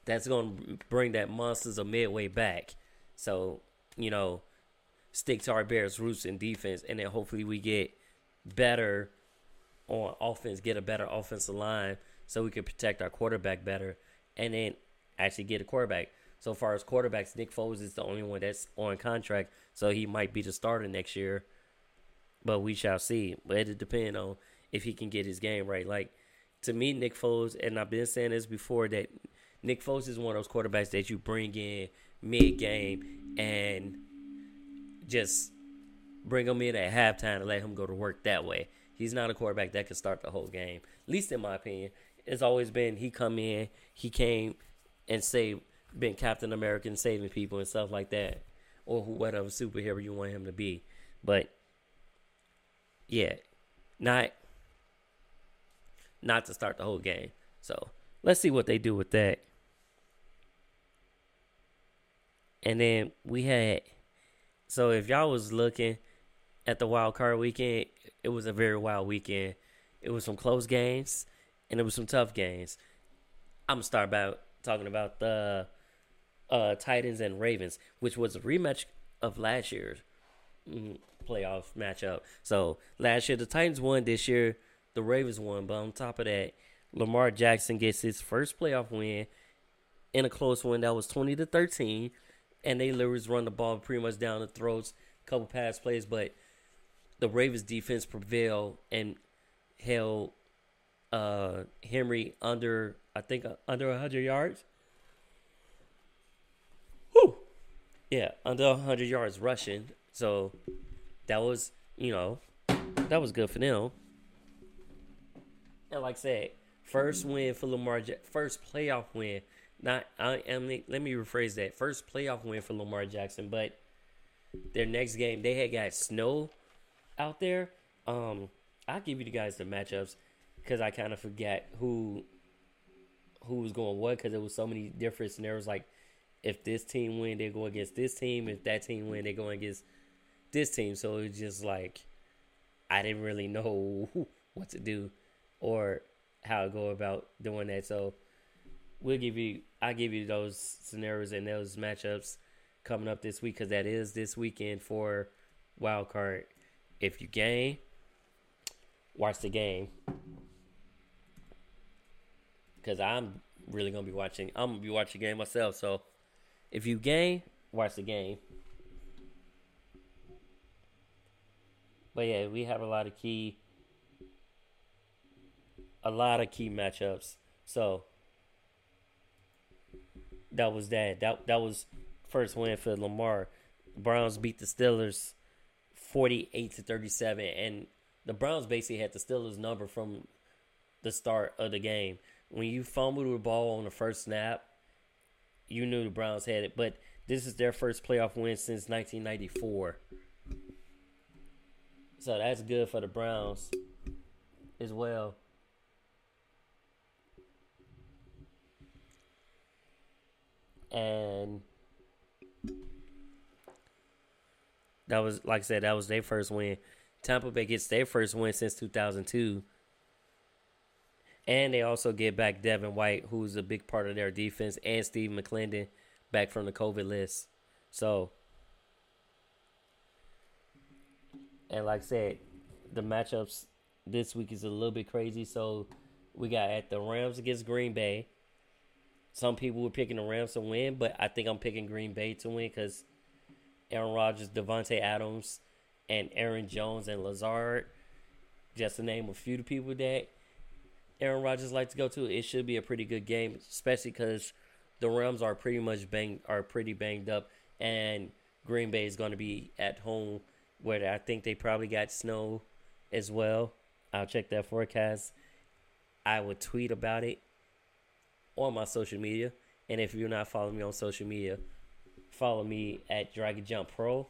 [0.03, 2.75] that's going to bring that monsters of midway back.
[3.15, 3.61] So
[3.95, 4.41] you know,
[5.13, 7.91] stick to our Bears' roots in defense, and then hopefully we get
[8.45, 9.09] better
[9.87, 11.95] on offense, get a better offensive line,
[12.27, 13.95] so we can protect our quarterback better,
[14.35, 14.73] and then
[15.17, 16.09] actually get a quarterback.
[16.39, 20.05] So far as quarterbacks, Nick Foles is the only one that's on contract, so he
[20.05, 21.45] might be the starter next year.
[22.43, 23.35] But we shall see.
[23.45, 24.35] But it depends on
[24.71, 25.87] if he can get his game right.
[25.87, 26.11] Like
[26.63, 29.09] to me, Nick Foles, and I've been saying this before that
[29.63, 31.89] Nick Foles is one of those quarterbacks that you bring in
[32.21, 33.97] mid game and
[35.07, 35.51] just
[36.23, 38.67] bring him in at halftime and let him go to work that way.
[38.95, 40.81] He's not a quarterback that can start the whole game.
[41.07, 41.91] At least in my opinion,
[42.25, 44.55] it's always been he come in, he came
[45.07, 45.55] and say
[45.97, 48.43] been Captain American saving people and stuff like that,
[48.85, 50.83] or whatever superhero you want him to be.
[51.23, 51.49] But
[53.07, 53.35] yeah,
[53.99, 54.31] not
[56.21, 57.31] not to start the whole game.
[57.61, 57.89] So
[58.23, 59.39] let's see what they do with that.
[62.63, 63.81] And then we had
[64.67, 65.97] so if y'all was looking
[66.65, 67.85] at the wild card weekend,
[68.23, 69.55] it was a very wild weekend.
[70.01, 71.25] It was some close games
[71.69, 72.77] and it was some tough games.
[73.69, 75.67] I'm gonna start about talking about the
[76.49, 78.85] uh, Titans and Ravens, which was a rematch
[79.21, 79.99] of last year's
[80.69, 80.97] mm,
[81.27, 82.19] playoff matchup.
[82.43, 84.03] So last year the Titans won.
[84.03, 84.57] This year
[84.93, 85.65] the Ravens won.
[85.65, 86.53] But on top of that,
[86.93, 89.27] Lamar Jackson gets his first playoff win
[90.13, 92.11] in a close one that was twenty to thirteen,
[92.63, 94.93] and they literally run the ball pretty much down the throats.
[95.25, 96.35] A couple pass plays, but
[97.19, 99.15] the Ravens defense prevailed and
[99.79, 100.31] held
[101.11, 104.63] uh, Henry under I think uh, under hundred yards.
[107.13, 107.35] Whew.
[108.11, 109.89] Yeah, under hundred yards rushing.
[110.11, 110.51] So
[111.27, 112.39] that was you know
[113.09, 113.91] that was good for them.
[115.91, 116.49] And like I said,
[116.83, 118.01] first win for Lamar,
[118.31, 119.41] first playoff win.
[119.81, 121.77] Not I, mean, let me rephrase that.
[121.77, 123.77] First playoff win for Lamar Jackson, but
[124.73, 126.49] their next game they had got snow
[127.17, 127.69] out there.
[128.07, 128.49] Um,
[128.87, 130.15] I'll give you the guys the matchups
[130.57, 132.23] because I kind of forget who
[133.47, 135.67] who was going what because there was so many different scenarios.
[135.67, 135.85] Like
[136.43, 138.47] if this team win, they go against this team.
[138.47, 139.83] If that team win, they go against
[140.51, 140.95] this team.
[140.95, 142.05] So it's just like
[142.89, 144.09] I didn't really know
[144.53, 145.11] what to do
[145.59, 146.01] or
[146.43, 147.85] how to go about doing that.
[147.85, 148.13] So
[148.99, 152.37] we'll give you I'll give you those scenarios and those matchups
[152.83, 155.29] coming up this week because that is this weekend for
[155.77, 156.45] wild card.
[156.99, 157.77] If you game,
[159.15, 159.89] watch the game
[162.85, 164.51] because I'm really gonna be watching.
[164.55, 165.75] I'm gonna be watching the game myself.
[165.75, 166.01] So
[166.71, 168.37] if you game, watch the game.
[172.13, 173.57] But yeah, we have a lot of key,
[176.03, 177.35] a lot of key matchups.
[177.65, 178.03] So
[180.51, 181.19] that was that.
[181.21, 181.87] That that was
[182.29, 183.49] first win for Lamar.
[183.97, 185.33] Browns beat the Steelers
[185.95, 187.87] forty eight to thirty seven, and
[188.25, 190.27] the Browns basically had the Steelers number from
[191.01, 192.17] the start of the game
[192.49, 194.63] when you fumbled the ball on the first snap,
[195.67, 196.75] you knew the Browns had it.
[196.75, 199.97] But this is their first playoff win since 1994.
[202.19, 203.69] So that's good for the Browns
[204.79, 205.35] as well.
[210.91, 211.61] And
[215.07, 216.77] that was, like I said, that was their first win.
[217.21, 219.63] Tampa Bay gets their first win since 2002.
[221.47, 225.05] And they also get back Devin White, who's a big part of their defense, and
[225.05, 225.87] Steve McLendon
[226.31, 227.47] back from the COVID list.
[227.91, 228.31] So,
[231.69, 232.39] and like I said,
[232.91, 233.65] the matchups
[234.07, 235.45] this week is a little bit crazy.
[235.45, 235.87] So,
[236.37, 238.27] we got at the Rams against Green Bay.
[239.31, 242.33] Some people were picking the Rams to win, but I think I'm picking Green Bay
[242.35, 243.03] to win because
[243.91, 245.59] Aaron Rodgers, Davante Adams,
[246.09, 247.85] and Aaron Jones and Lazard,
[248.75, 250.29] just to name a few of people that
[251.21, 254.53] Aaron Rodgers likes to go to, it should be a pretty good game, especially because
[254.99, 257.49] the Rams are pretty much banged are pretty banged up,
[257.79, 258.31] and
[258.65, 260.41] Green Bay is going to be at home
[260.81, 262.61] where I think they probably got snow
[263.11, 263.73] as well.
[264.13, 265.33] I'll check that forecast.
[266.25, 267.41] I will tweet about it
[268.55, 269.51] on my social media.
[269.89, 271.59] And if you're not following me on social media,
[272.31, 274.27] follow me at Dragon Jump Pro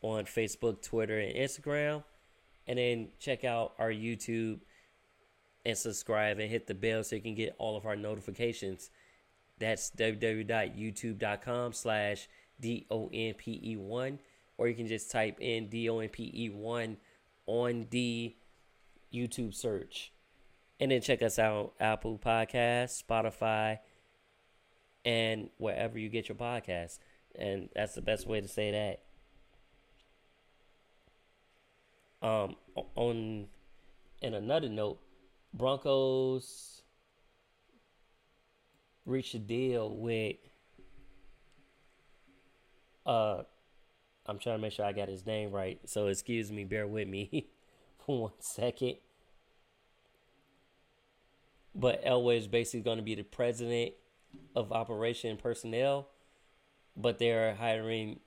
[0.00, 2.02] on Facebook, Twitter, and Instagram.
[2.66, 4.60] And then check out our YouTube
[5.64, 8.90] and subscribe and hit the bell so you can get all of our notifications.
[9.58, 12.28] That's www.youtube.com slash
[12.60, 14.18] D-O-N-P-E-1.
[14.56, 16.96] Or you can just type in D-O-N-P-E-1
[17.46, 18.36] on the
[19.12, 20.12] YouTube search.
[20.80, 23.78] And then check us out Apple Podcasts, Spotify,
[25.04, 26.98] and wherever you get your podcasts.
[27.36, 29.00] And that's the best way to say that.
[32.26, 32.56] Um,
[32.94, 33.48] on
[34.22, 34.98] in another note,
[35.54, 36.82] Broncos
[39.06, 40.36] reached a deal with
[43.06, 43.42] uh
[44.26, 45.78] I'm trying to make sure I got his name right.
[45.84, 47.48] So excuse me, bear with me
[48.04, 48.96] for one second.
[51.74, 53.92] But Elway is basically going to be the president
[54.54, 56.08] of operation personnel,
[56.96, 58.20] but they're hiring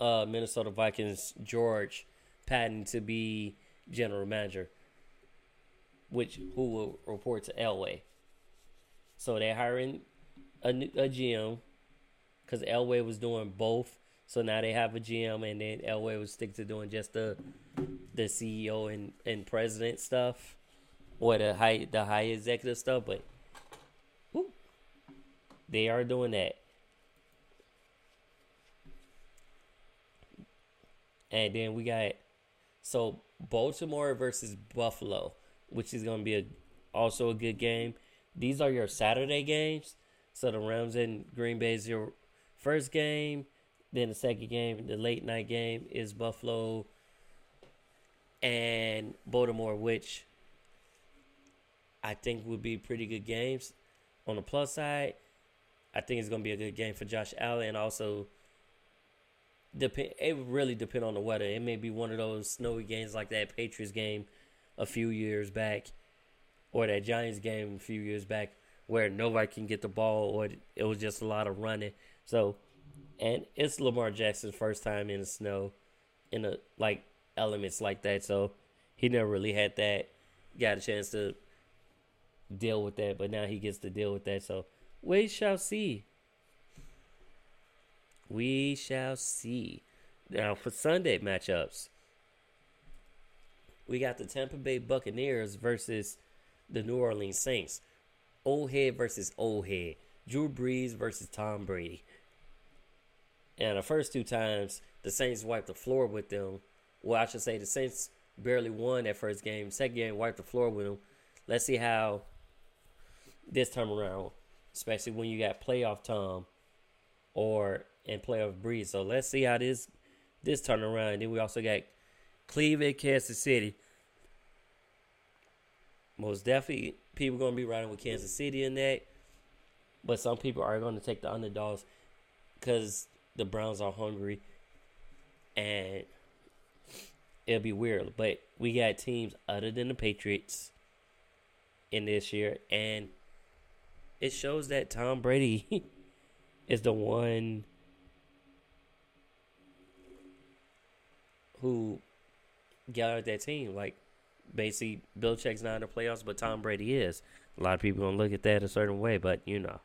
[0.00, 2.06] uh, Minnesota Vikings George
[2.46, 3.56] Paton to be
[3.90, 4.70] general manager,
[6.10, 8.02] which who will report to Elway.
[9.16, 10.00] So they're hiring
[10.62, 11.58] a, a GM
[12.44, 13.96] because Elway was doing both.
[14.26, 17.36] So now they have a GM, and then Elway will stick to doing just the
[18.14, 20.56] the CEO and, and president stuff,
[21.18, 23.04] or the high the high executive stuff.
[23.06, 23.22] But
[24.32, 24.50] whew,
[25.68, 26.56] they are doing that.
[31.32, 32.12] And then we got
[32.82, 35.32] so Baltimore versus Buffalo,
[35.70, 36.44] which is going to be a,
[36.92, 37.94] also a good game.
[38.36, 39.96] These are your Saturday games.
[40.32, 42.12] So the Rams and Green Bay is your
[42.58, 43.46] first game.
[43.92, 46.86] Then the second game, the late night game, is Buffalo
[48.42, 50.26] and Baltimore, which
[52.02, 53.72] I think would be pretty good games.
[54.26, 55.14] On the plus side,
[55.94, 57.68] I think it's going to be a good game for Josh Allen.
[57.68, 58.28] And also,
[59.76, 60.10] depend.
[60.20, 61.44] It really depend on the weather.
[61.44, 64.26] It may be one of those snowy games like that Patriots game
[64.80, 65.92] a few years back,
[66.72, 68.54] or that Giants game a few years back,
[68.86, 71.92] where nobody can get the ball, or it was just a lot of running.
[72.24, 72.56] So,
[73.20, 75.72] and it's Lamar Jackson's first time in the snow,
[76.32, 77.04] in a like
[77.36, 78.24] elements like that.
[78.24, 78.52] So
[78.96, 80.08] he never really had that,
[80.58, 81.34] got a chance to
[82.56, 84.42] deal with that, but now he gets to deal with that.
[84.42, 84.66] So
[85.02, 86.04] we shall see.
[88.28, 89.82] We shall see.
[90.28, 91.88] Now for Sunday matchups,
[93.90, 96.16] we got the Tampa Bay Buccaneers versus
[96.70, 97.80] the New Orleans Saints.
[98.44, 99.96] Old head versus old head.
[100.28, 102.04] Drew Brees versus Tom Brady.
[103.58, 106.60] And the first two times, the Saints wiped the floor with them.
[107.02, 109.72] Well, I should say the Saints barely won that first game.
[109.72, 110.98] Second game, wiped the floor with them.
[111.48, 112.22] Let's see how
[113.50, 114.30] this time around,
[114.72, 116.46] especially when you got playoff Tom
[117.34, 118.86] or in playoff Brees.
[118.86, 119.88] So let's see how this
[120.44, 121.22] this turn around.
[121.22, 121.80] Then we also got
[122.50, 123.76] Cleveland, Kansas City.
[126.18, 129.02] Most definitely, people going to be riding with Kansas City in that.
[130.04, 131.84] But some people are going to take the underdogs
[132.58, 134.40] because the Browns are hungry.
[135.56, 136.04] And
[137.46, 138.14] it'll be weird.
[138.16, 140.72] But we got teams other than the Patriots
[141.92, 142.58] in this year.
[142.68, 143.10] And
[144.20, 145.84] it shows that Tom Brady
[146.66, 147.64] is the one
[151.60, 152.00] who
[152.92, 153.74] gathered that team.
[153.74, 153.96] Like,
[154.54, 157.22] basically, Belichick's not in the playoffs, but Tom Brady is.
[157.58, 159.80] A lot of people gonna look at that a certain way, but you know,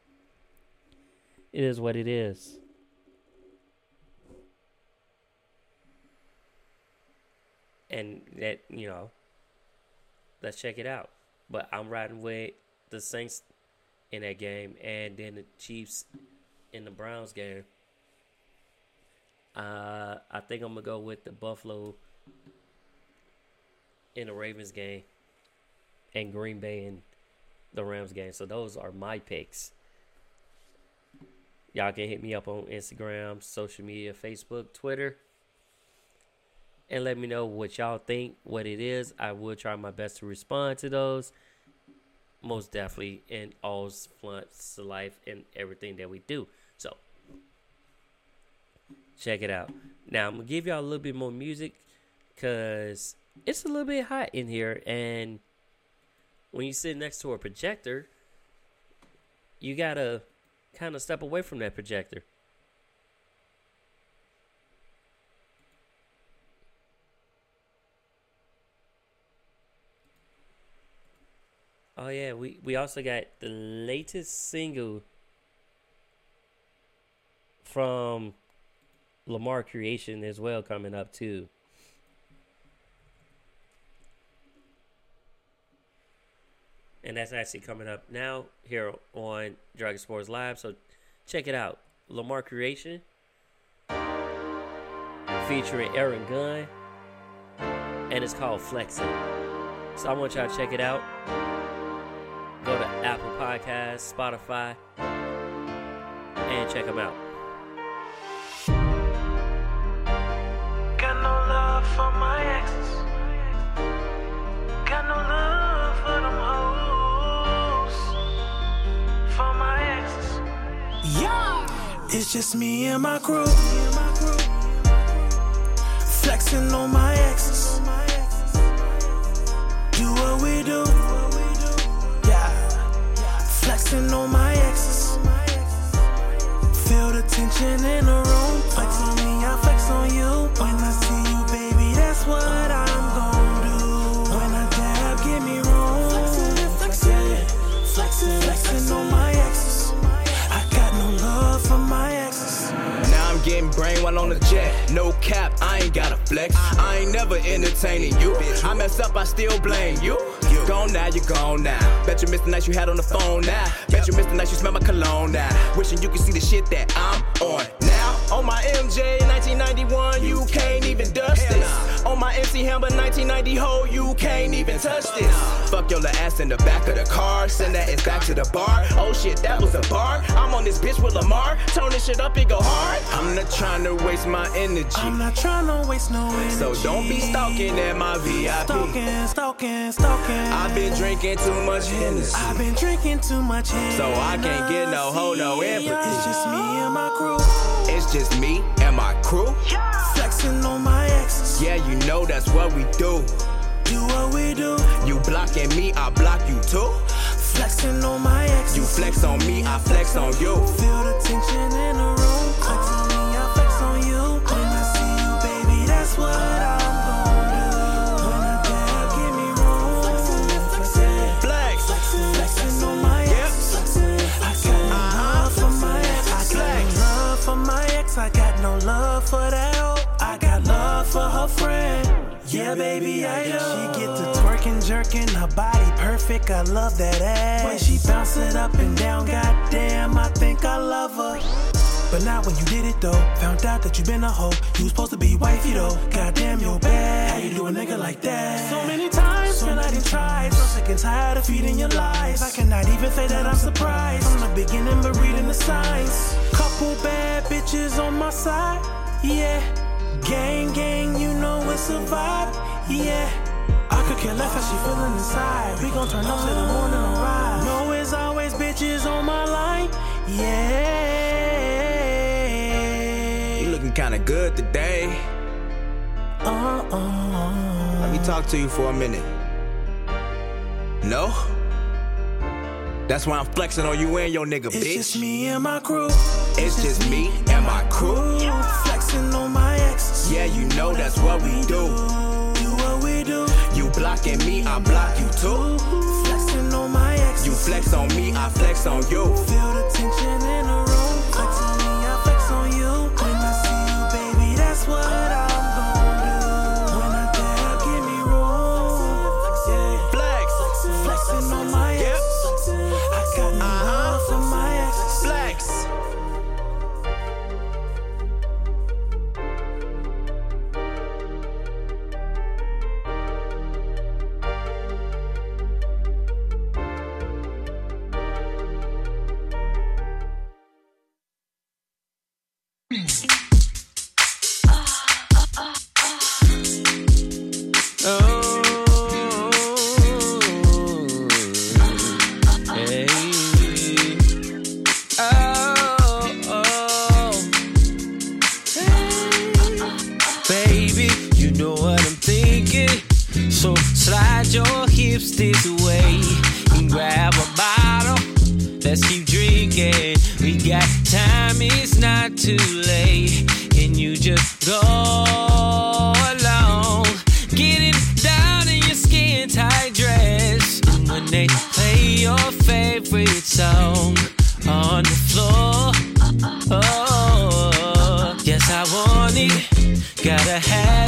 [1.52, 2.60] it is what it is.
[7.90, 9.10] And that you know,
[10.42, 11.10] let's check it out.
[11.50, 12.52] But I'm riding with
[12.90, 13.44] the Saints
[14.12, 16.06] in that game, and then the Chiefs
[16.74, 17.64] in the Browns game.
[19.56, 21.96] Uh, I think I'm gonna go with the Buffalo
[24.16, 25.04] in the Ravens game,
[26.14, 27.02] and Green Bay in
[27.74, 28.32] the Rams game.
[28.32, 29.72] So those are my picks.
[31.74, 35.18] Y'all can hit me up on Instagram, social media, Facebook, Twitter,
[36.90, 39.14] and let me know what y'all think, what it is.
[39.20, 41.34] I will try my best to respond to those.
[42.42, 46.48] Most definitely in all fronts of life and everything that we do.
[46.78, 46.96] So
[49.20, 49.72] check it out.
[50.10, 51.74] Now I'm gonna give y'all a little bit more music
[52.34, 55.40] because it's a little bit hot in here, and
[56.52, 58.08] when you sit next to a projector,
[59.60, 60.22] you gotta
[60.74, 62.24] kind of step away from that projector.
[71.98, 75.04] Oh yeah, we we also got the latest single
[77.64, 78.34] from
[79.26, 81.48] Lamar Creation as well coming up too.
[87.06, 90.58] And that's actually coming up now here on Dragon Sports Live.
[90.58, 90.74] So
[91.28, 91.80] check it out.
[92.10, 93.02] Lamar Creation
[95.48, 96.68] featuring Aaron Gunn.
[98.12, 99.08] And it's called Flexing.
[99.96, 101.02] So I want y'all to check it out.
[102.66, 107.14] Go to Apple Podcasts, Spotify, and check them out.
[110.98, 112.55] Got no love for my
[121.06, 121.68] Yeah.
[122.10, 123.46] It's just me and my crew.
[126.22, 127.80] Flexing on my exes.
[129.92, 130.84] Do what we do.
[132.28, 132.50] Yeah.
[133.62, 135.20] Flexing on my exes.
[136.88, 138.62] Feel the tension in the room.
[138.72, 139.65] Flex on me, I
[153.96, 154.92] I'm while on the jet.
[154.92, 156.56] No cap, I ain't gotta flex.
[156.78, 158.36] I ain't never entertaining you.
[158.64, 160.18] I mess up, I still blame you.
[160.68, 162.06] Gone now, you gone now.
[162.08, 163.72] Bet you missed the night you had on the phone now.
[163.90, 165.48] Bet you missed the night you smell my cologne now.
[165.78, 168.36] Wishing you could see the shit that I'm on now.
[168.36, 171.85] On my MJ 1991, you can't even dust this.
[172.06, 175.36] On my MC Hammer 1990 hole, you can't even touch this.
[175.72, 177.50] Fuck your little ass in the back of the car.
[177.50, 178.86] Send that ass back to the bar.
[178.92, 180.24] Oh shit, that was a bar.
[180.30, 181.58] I'm on this bitch with Lamar.
[181.68, 183.02] Turn this shit up, it go hard.
[183.12, 184.88] I'm not trying to waste my energy.
[184.98, 186.52] I'm not trying to waste no energy.
[186.52, 188.64] So don't be stalking at my VIP.
[188.66, 190.36] Stalking, stalking, stalking.
[190.36, 192.36] I've been drinking too much Hennessy.
[192.36, 193.98] I've been drinking too much Hennessy.
[193.98, 195.90] So I can't get no hoe, no empathy.
[195.90, 197.38] It's just me and my crew.
[197.94, 199.54] It's just me and my crew.
[200.14, 200.95] Flexing on my
[201.26, 201.62] exes.
[201.62, 203.24] Yeah, you know that's what we do.
[203.84, 204.78] Do what we do.
[205.06, 206.90] You blocking me, I block you too.
[207.54, 208.78] Flexing on my exes.
[208.78, 210.56] You flex on me, I flex on you.
[210.80, 212.48] Feel the tension in the room.
[212.66, 214.24] Flex on me, I flex on you.
[214.50, 216.36] When I see you, baby, that's what
[216.74, 217.68] I'm gon' do.
[218.30, 220.04] When I dab, give me room.
[220.26, 221.78] Flexing, flexing, Flex.
[222.38, 223.98] flexing on my exes.
[223.98, 226.28] I got no love for my ex.
[226.28, 228.18] I got no love for my ex.
[228.18, 229.75] I got no love for that
[231.16, 232.06] for her friend.
[232.48, 233.52] Yeah, baby, I do.
[233.52, 236.50] She get to twerking, jerking, her body perfect.
[236.50, 237.64] I love that ass.
[237.64, 241.40] When she bounce it up and down, goddamn, I think I love her.
[242.12, 243.24] But not when you did it though.
[243.44, 244.52] Found out that you been a hoe.
[244.78, 245.96] You was supposed to be wifey though.
[246.12, 247.32] Goddamn, you're bad.
[247.32, 248.70] How you do a nigga like that?
[248.70, 250.54] So many times, girl, I done tried.
[250.54, 252.42] So sick and tired of feeding your lies.
[252.42, 254.28] I cannot even say that I'm surprised.
[254.28, 256.36] From the beginning, but reading the signs.
[256.52, 258.84] Couple bad bitches on my side.
[259.24, 259.85] Yeah.
[260.24, 262.54] Gang, gang, you know it's a vibe.
[262.90, 263.30] Yeah.
[263.90, 265.80] I could care less how she feeling inside.
[265.84, 267.64] We gon' turn up till the morning arrive.
[267.66, 269.90] Know it's always bitches on my line.
[270.28, 270.86] Yeah.
[273.60, 275.16] You looking kinda good today.
[276.42, 278.00] Uh-uh.
[278.02, 279.24] Let me talk to you for a minute.
[281.04, 281.34] No?
[283.08, 284.96] That's why I'm flexing on you and your nigga, It's bitch.
[284.96, 286.10] It's just me and my crew.
[286.58, 288.40] It's just me and my crew.
[288.84, 289.65] Flexing on my
[289.96, 290.32] exes.
[290.32, 291.84] Yeah, you know that's what we do.
[292.62, 293.48] Do what we do.
[293.74, 295.78] You blocking me, I block you too.
[296.26, 297.46] Flexing on my exes.
[297.48, 299.24] You flex on me, I flex on you.
[299.48, 300.95] Feel the tension in the room.
[354.44, 356.22] Slide your hips this way
[356.78, 358.18] and grab a bottle.
[358.84, 360.18] Let's keep drinking.
[360.42, 363.50] We got time, it's not too late.
[363.78, 364.80] And you just go
[366.34, 367.06] along.
[367.50, 370.82] Getting down in your skin tight dress.
[370.88, 374.18] And when they play your favorite song
[374.68, 375.92] on the floor.
[376.72, 379.76] Oh, yes, I want it.
[380.24, 381.05] Gotta have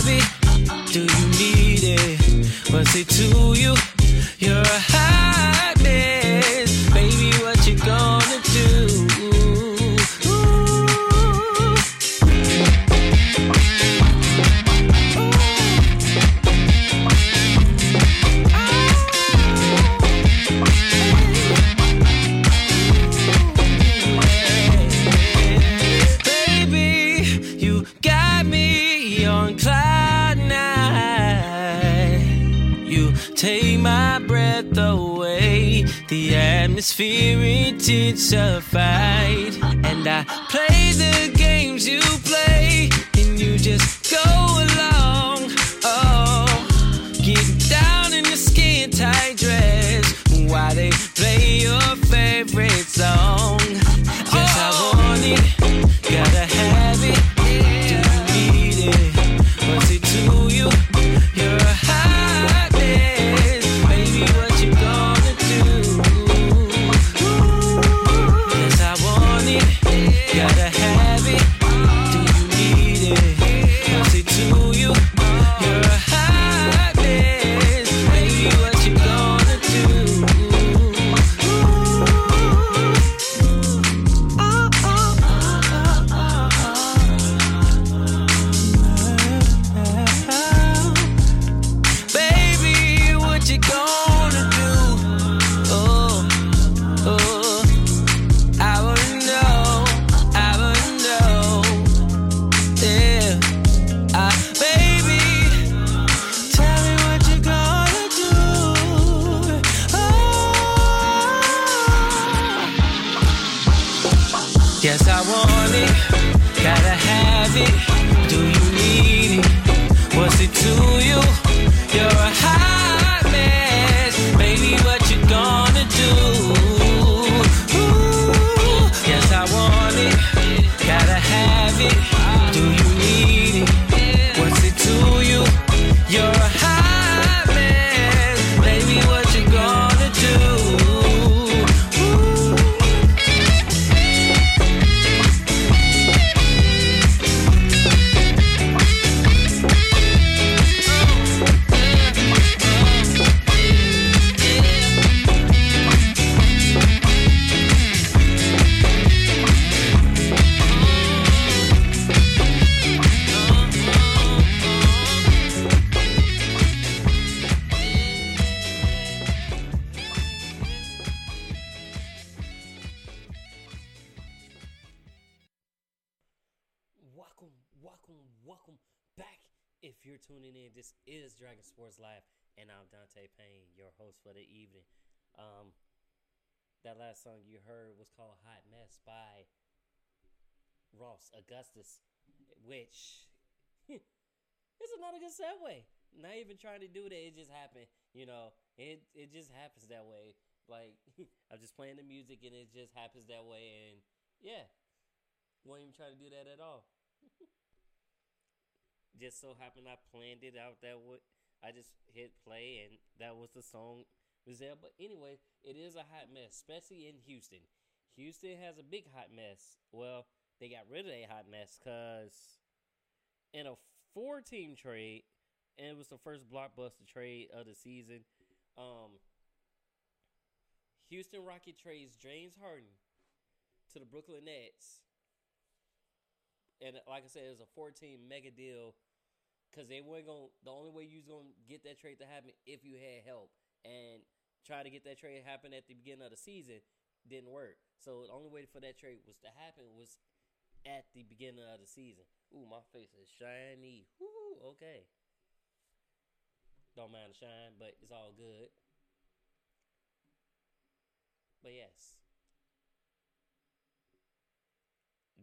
[37.90, 39.54] atmosphere intensified.
[39.86, 40.37] And I
[195.48, 195.88] good segue.
[196.18, 197.88] Not even trying to do that; it just happened.
[198.14, 200.36] You know, it it just happens that way.
[200.68, 201.00] Like
[201.52, 203.92] I'm just playing the music, and it just happens that way.
[203.92, 204.02] And
[204.42, 204.68] yeah,
[205.64, 206.88] wasn't even try to do that at all
[209.20, 211.18] just so happened I planned it out that way.
[211.64, 214.06] I just hit play and that was the song
[214.46, 214.78] was there.
[214.80, 217.66] But anyway, it is a hot mess, especially in Houston.
[218.16, 219.78] Houston has a big hot mess.
[219.92, 220.28] Well,
[220.60, 222.62] they got rid of a hot mess because
[223.54, 223.74] in a
[224.14, 225.24] four team trade,
[225.78, 228.22] and it was the first blockbuster trade of the season.
[228.78, 229.22] Um,
[231.10, 232.92] Houston Rocket trades James Harden
[233.94, 235.02] to the Brooklyn Nets.
[236.82, 238.94] And like I said, it was a 14 mega deal
[239.72, 240.50] because they weren't going.
[240.64, 243.50] The only way you was gonna get that trade to happen if you had help,
[243.84, 244.22] and
[244.66, 246.84] try to get that trade happen at the beginning of the season
[247.28, 247.78] didn't work.
[248.00, 250.18] So the only way for that trade was to happen was
[250.86, 252.24] at the beginning of the season.
[252.54, 254.08] Ooh, my face is shiny.
[254.20, 255.10] Woo, okay.
[256.98, 258.70] Don't mind the shine, but it's all good.
[261.62, 262.18] But yes,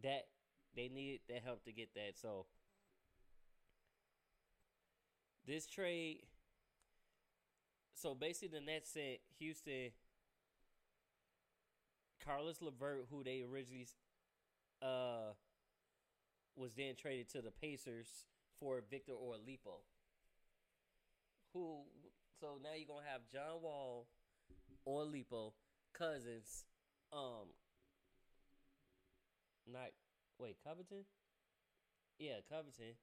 [0.03, 0.27] that
[0.75, 2.19] they needed that help to get that.
[2.21, 2.47] So
[5.47, 6.23] this trade.
[7.93, 9.91] So basically, the Nets sent Houston
[12.25, 13.87] Caris LeVert, who they originally
[14.81, 15.31] uh
[16.57, 18.25] was then traded to the Pacers
[18.59, 19.79] for Victor Oladipo.
[21.55, 21.87] Who?
[22.41, 24.07] So now you're gonna have John Wall,
[24.85, 25.53] Oladipo,
[25.97, 26.65] Cousins,
[27.13, 27.47] um,
[29.65, 29.95] not
[30.37, 31.05] wait Covington,
[32.19, 32.99] yeah Covington,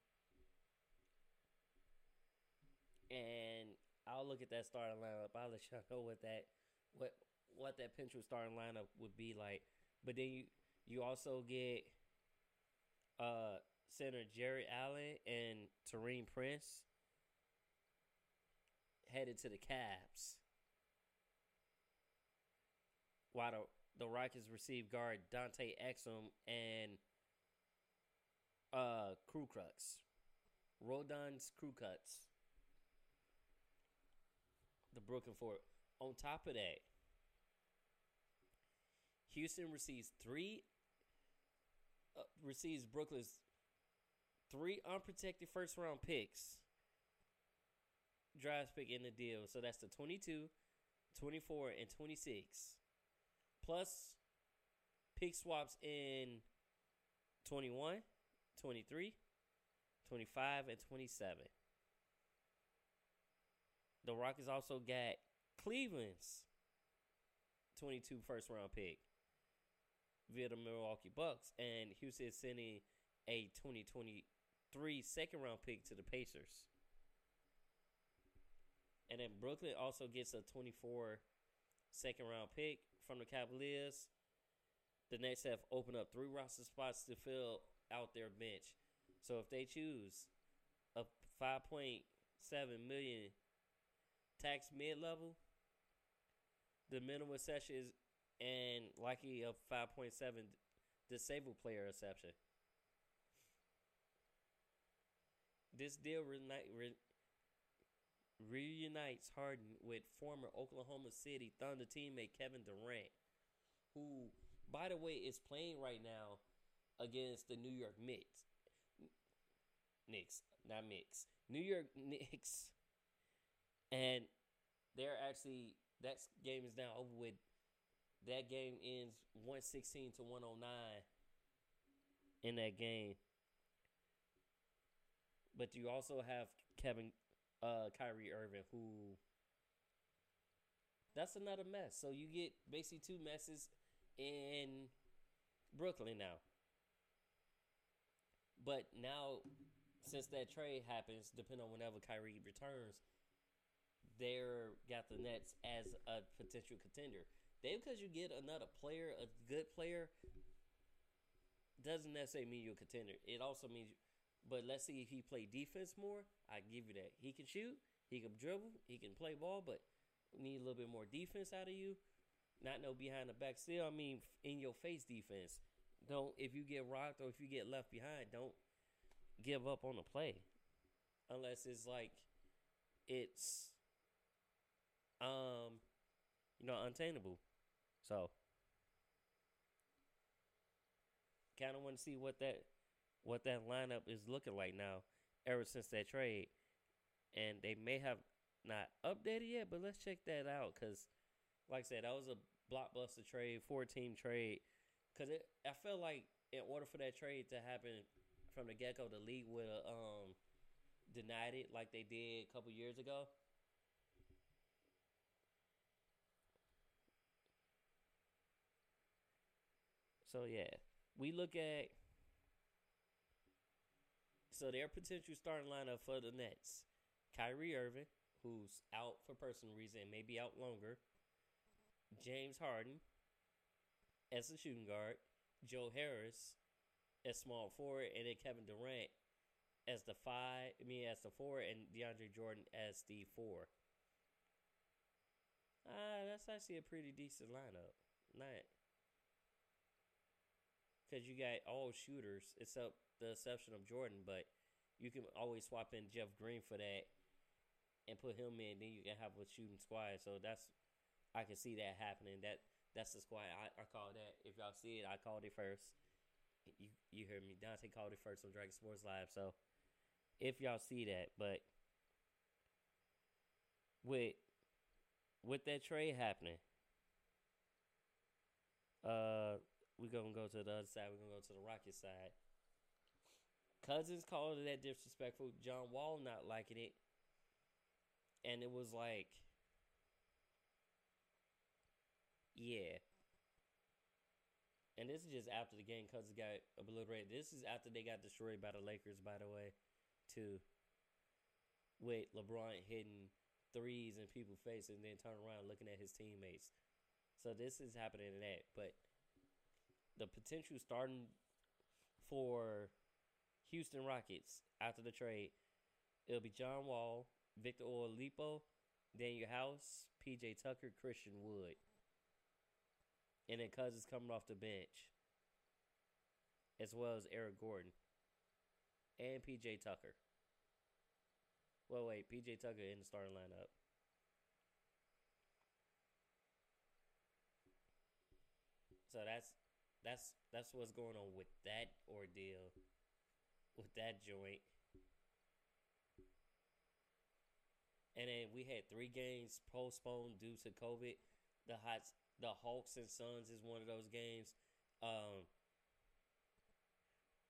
[3.11, 3.73] and
[4.07, 5.33] I'll look at that starting lineup.
[5.35, 6.45] I'll let y'all know what that
[6.99, 7.15] what
[7.57, 9.63] what that potential starting lineup would be like.
[10.05, 10.45] But then you
[10.87, 11.85] you also get
[13.19, 13.65] uh
[13.97, 16.85] center Jarrett Allen and Taurean Prince
[19.13, 20.35] headed to the Cavs.
[23.33, 26.93] While the, the Rockets receive guard Dante Exum and
[28.73, 29.99] uh Kurucs.
[30.85, 32.27] Rodon's Crew Cuts.
[34.95, 35.63] The Brooklyn Fort.
[36.01, 36.81] On top of that,
[39.35, 40.63] Houston receives three
[42.19, 43.41] uh, receives Brooklyn's
[44.51, 46.59] three unprotected first round picks.
[48.41, 49.41] Draft pick in the deal.
[49.53, 50.49] So that's the 22,
[51.19, 52.45] 24, and 26.
[53.65, 54.15] Plus
[55.19, 56.41] pick swaps in
[57.49, 57.97] 21,
[58.61, 59.13] 23,
[60.09, 61.37] 25, and 27.
[64.05, 65.15] The Rockets also got
[65.63, 66.43] Cleveland's
[67.79, 68.99] 22 first round pick
[70.35, 72.81] via the Milwaukee Bucks, and Houston is sending
[73.29, 76.72] a 2023 second round pick to the Pacers.
[79.13, 81.21] And then Brooklyn also gets a 24
[81.93, 84.09] second round pick from the Cavaliers.
[85.11, 87.61] The Nets have opened up three roster spots to fill
[87.93, 88.73] out their bench.
[89.21, 90.33] So if they choose
[90.97, 91.05] a
[91.37, 92.01] 5.7
[92.89, 93.29] million
[94.41, 95.37] tax mid level,
[96.91, 97.93] the minimum session is
[98.41, 100.09] and likely a 5.7
[101.11, 102.31] disabled player exception.
[105.79, 106.39] This deal re,
[108.51, 113.13] reunites Harden with former Oklahoma City Thunder teammate Kevin Durant,
[113.95, 114.31] who,
[114.73, 116.39] by the way, is playing right now
[117.01, 118.51] against the New York Knicks.
[120.09, 121.27] Knicks, not Knicks.
[121.49, 122.71] New York Knicks.
[123.91, 124.25] And
[124.97, 127.35] they're actually, that game is now over with.
[128.29, 130.63] That game ends 116 to 109
[132.45, 133.15] in that game.
[135.59, 136.47] But you also have
[136.81, 137.11] Kevin
[137.63, 139.17] uh Kyrie Irving who
[141.15, 141.93] that's another mess.
[141.93, 143.69] So you get basically two messes
[144.17, 144.89] in
[145.77, 146.41] Brooklyn now.
[148.65, 149.45] But now
[150.05, 152.99] since that trade happens, depending on whenever Kyrie returns,
[154.19, 157.25] they're got the Nets as a potential contender.
[157.63, 160.11] They because you get another player, a good player,
[161.85, 163.15] doesn't necessarily mean you're a contender.
[163.27, 163.95] It also means,
[164.49, 166.25] but let's see if he play defense more.
[166.51, 167.13] I give you that.
[167.21, 167.79] He can shoot,
[168.11, 169.81] he can dribble, he can play ball, but
[170.39, 171.97] need a little bit more defense out of you.
[172.63, 173.59] Not no behind the back.
[173.59, 175.59] Still, I mean, in your face defense.
[176.09, 178.55] Don't if you get rocked or if you get left behind, don't
[179.43, 180.43] give up on the play,
[181.31, 182.11] unless it's like
[183.09, 183.71] it's
[185.21, 185.79] um
[186.61, 187.39] you know untainable.
[188.09, 188.31] So
[191.59, 192.63] kind of want to see what that
[193.25, 195.03] what that lineup is looking like now
[195.47, 196.49] ever since that trade.
[197.37, 198.19] And they may have
[198.67, 201.07] not updated yet but let's check that out because
[201.71, 202.39] like i said that was a
[202.73, 204.61] blockbuster trade four team trade.
[205.15, 208.05] Because it i felt like in order for that trade to happen
[208.55, 210.35] from the get-go the league would have um
[211.15, 213.29] denied it like they did a couple years ago.
[220.31, 220.71] So yeah,
[221.19, 221.89] we look at
[224.63, 226.87] so their potential starting lineup for the Nets:
[227.35, 228.07] Kyrie Irving,
[228.47, 231.03] who's out for personal reason, maybe out longer.
[232.23, 233.03] James Harden
[234.31, 235.19] as a shooting guard,
[235.67, 236.55] Joe Harris
[237.27, 239.11] as small forward, and then Kevin Durant
[239.91, 240.79] as the five.
[240.79, 243.67] I mean, as the four, and DeAndre Jordan as the four.
[245.91, 247.99] Ah, that's actually a pretty decent lineup.
[248.39, 248.63] Not
[251.11, 254.51] because you got all shooters except the exception of Jordan, but
[254.99, 257.07] you can always swap in Jeff Green for that
[258.11, 258.83] and put him in.
[258.83, 260.19] Then you can have a shooting squad.
[260.23, 260.67] So that's
[261.33, 262.43] I can see that happening.
[262.43, 262.59] That
[262.99, 264.43] that's the squad I, I call that.
[264.43, 265.95] If y'all see it, I called it first.
[266.79, 267.55] You you heard me.
[267.59, 269.31] Dante called it first on Dragon Sports Live.
[269.31, 269.55] So
[270.43, 271.63] if y'all see that, but
[274.03, 274.35] with
[275.43, 276.59] with that trade happening,
[279.07, 279.59] uh,
[279.99, 281.11] we're gonna go to the other side.
[281.11, 282.35] We're gonna go to the Rocket side.
[283.87, 285.51] Cousins called it that disrespectful.
[285.65, 286.93] John Wall not liking it,
[288.45, 289.27] and it was like,
[292.63, 293.03] Yeah.
[295.01, 297.33] And this is just after the game Cousins got obliterated.
[297.33, 299.75] This is after they got destroyed by the Lakers, by the way,
[300.31, 300.63] too.
[301.99, 303.33] With LeBron hitting
[303.75, 306.71] threes in people's face and then turn around looking at his teammates.
[307.41, 308.69] So this is happening in that.
[308.77, 308.95] But
[310.21, 311.33] the potential starting
[312.29, 312.93] for
[313.73, 315.51] Houston Rockets after the trade,
[316.29, 318.61] it'll be John Wall, Victor Oladipo,
[319.19, 321.81] Danuel House, PJ Tucker, Christian Wood.
[323.49, 325.09] And then Cousins coming off the bench.
[326.81, 327.93] As well as Eric Gordon.
[329.19, 330.15] And PJ Tucker.
[331.89, 333.73] Well, wait, PJ Tucker in the starting lineup.
[339.13, 339.53] So that's
[340.05, 342.73] that's that's what's going on with that ordeal,
[343.77, 344.61] with that joint.
[348.17, 351.17] And then we had three games postponed due to COVID.
[351.67, 354.53] The Hots, the Hawks and Suns is one of those games.
[355.03, 355.49] Um,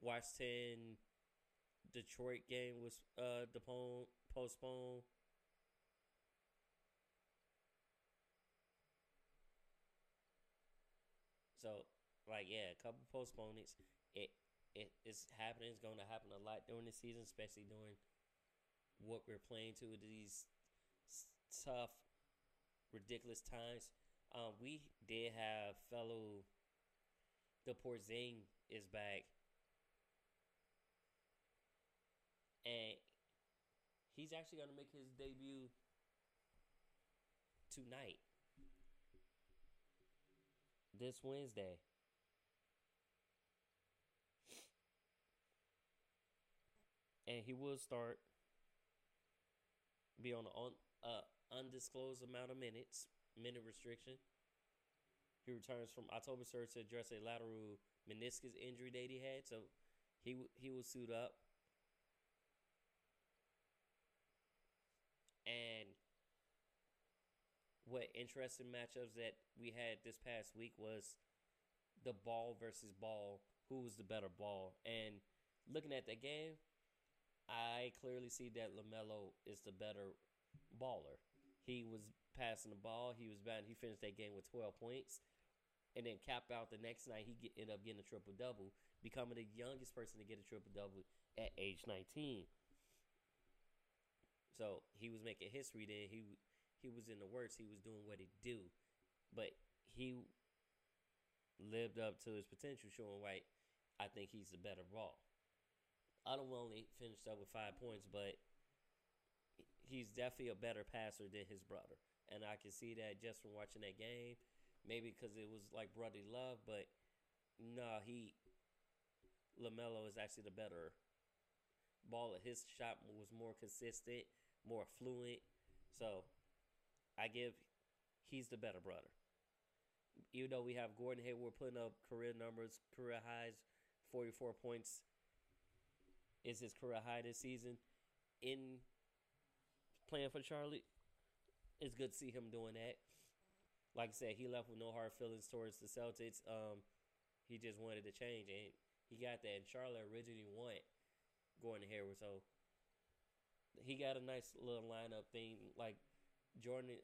[0.01, 0.97] Washington,
[1.93, 3.47] Detroit game was uh
[4.33, 5.03] postponed.
[11.63, 11.69] So,
[12.29, 13.75] like, yeah, a couple postponements.
[14.17, 14.31] It
[14.75, 15.69] it is happening.
[15.71, 17.97] It's going to happen a lot during the season, especially during
[19.03, 20.47] what we're playing to these
[21.53, 21.91] tough,
[22.93, 23.91] ridiculous times.
[24.35, 26.45] Um, we did have fellow.
[27.65, 29.23] The Porzing is back,
[32.67, 32.99] and
[34.17, 35.71] he's actually going to make his debut
[37.73, 38.19] tonight,
[40.99, 41.79] this Wednesday.
[47.33, 48.19] And he will start
[50.21, 53.09] be on an uh, undisclosed amount of minutes,
[53.41, 54.21] minute restriction.
[55.47, 59.73] He returns from October 3rd to address a lateral meniscus injury that he had, so
[60.23, 61.33] he he will suit up.
[65.49, 65.89] And
[67.89, 71.17] what interesting matchups that we had this past week was
[72.05, 73.41] the ball versus ball.
[73.69, 74.75] Who was the better ball?
[74.85, 75.17] And
[75.73, 76.61] looking at that game,
[77.53, 80.17] I clearly see that Lamelo is the better
[80.81, 81.21] baller.
[81.69, 82.01] He was
[82.33, 83.13] passing the ball.
[83.13, 83.69] He was bad.
[83.69, 85.21] He finished that game with twelve points,
[85.93, 87.29] and then capped out the next night.
[87.29, 88.73] He get, ended up getting a triple double,
[89.05, 91.05] becoming the youngest person to get a triple double
[91.37, 92.49] at age nineteen.
[94.57, 95.85] So he was making history.
[95.85, 96.41] Then he
[96.81, 97.61] he was in the works.
[97.61, 98.73] He was doing what he do,
[99.37, 99.53] but
[99.93, 100.17] he
[101.61, 103.45] lived up to his potential, showing right.
[104.01, 105.21] I think he's the better ball.
[106.27, 108.39] Otto only finished up with five points, but
[109.83, 111.99] he's definitely a better passer than his brother,
[112.31, 114.39] and I can see that just from watching that game.
[114.83, 116.91] Maybe because it was like brotherly love, but
[117.59, 118.35] no, he
[119.59, 120.91] Lamelo is actually the better
[122.11, 122.43] baller.
[122.43, 124.27] His shot was more consistent,
[124.67, 125.39] more fluent.
[125.99, 126.27] So
[127.19, 127.55] I give
[128.27, 129.11] he's the better brother.
[130.33, 133.55] Even though we have Gordon Hayward putting up career numbers, career highs,
[134.11, 135.03] forty four points
[136.45, 137.79] is his career high this season
[138.43, 138.83] in
[140.09, 140.85] playing for Charlotte.
[141.81, 142.99] It's good to see him doing that.
[143.95, 146.41] Like I said, he left with no hard feelings towards the Celtics.
[146.49, 146.81] Um,
[147.49, 148.73] he just wanted to change, and
[149.11, 149.57] he got that.
[149.61, 150.87] And Charlotte originally wanted
[151.61, 152.43] going to Hayward, so
[153.77, 155.61] he got a nice little lineup thing.
[155.77, 155.97] Like
[156.59, 156.99] Jordan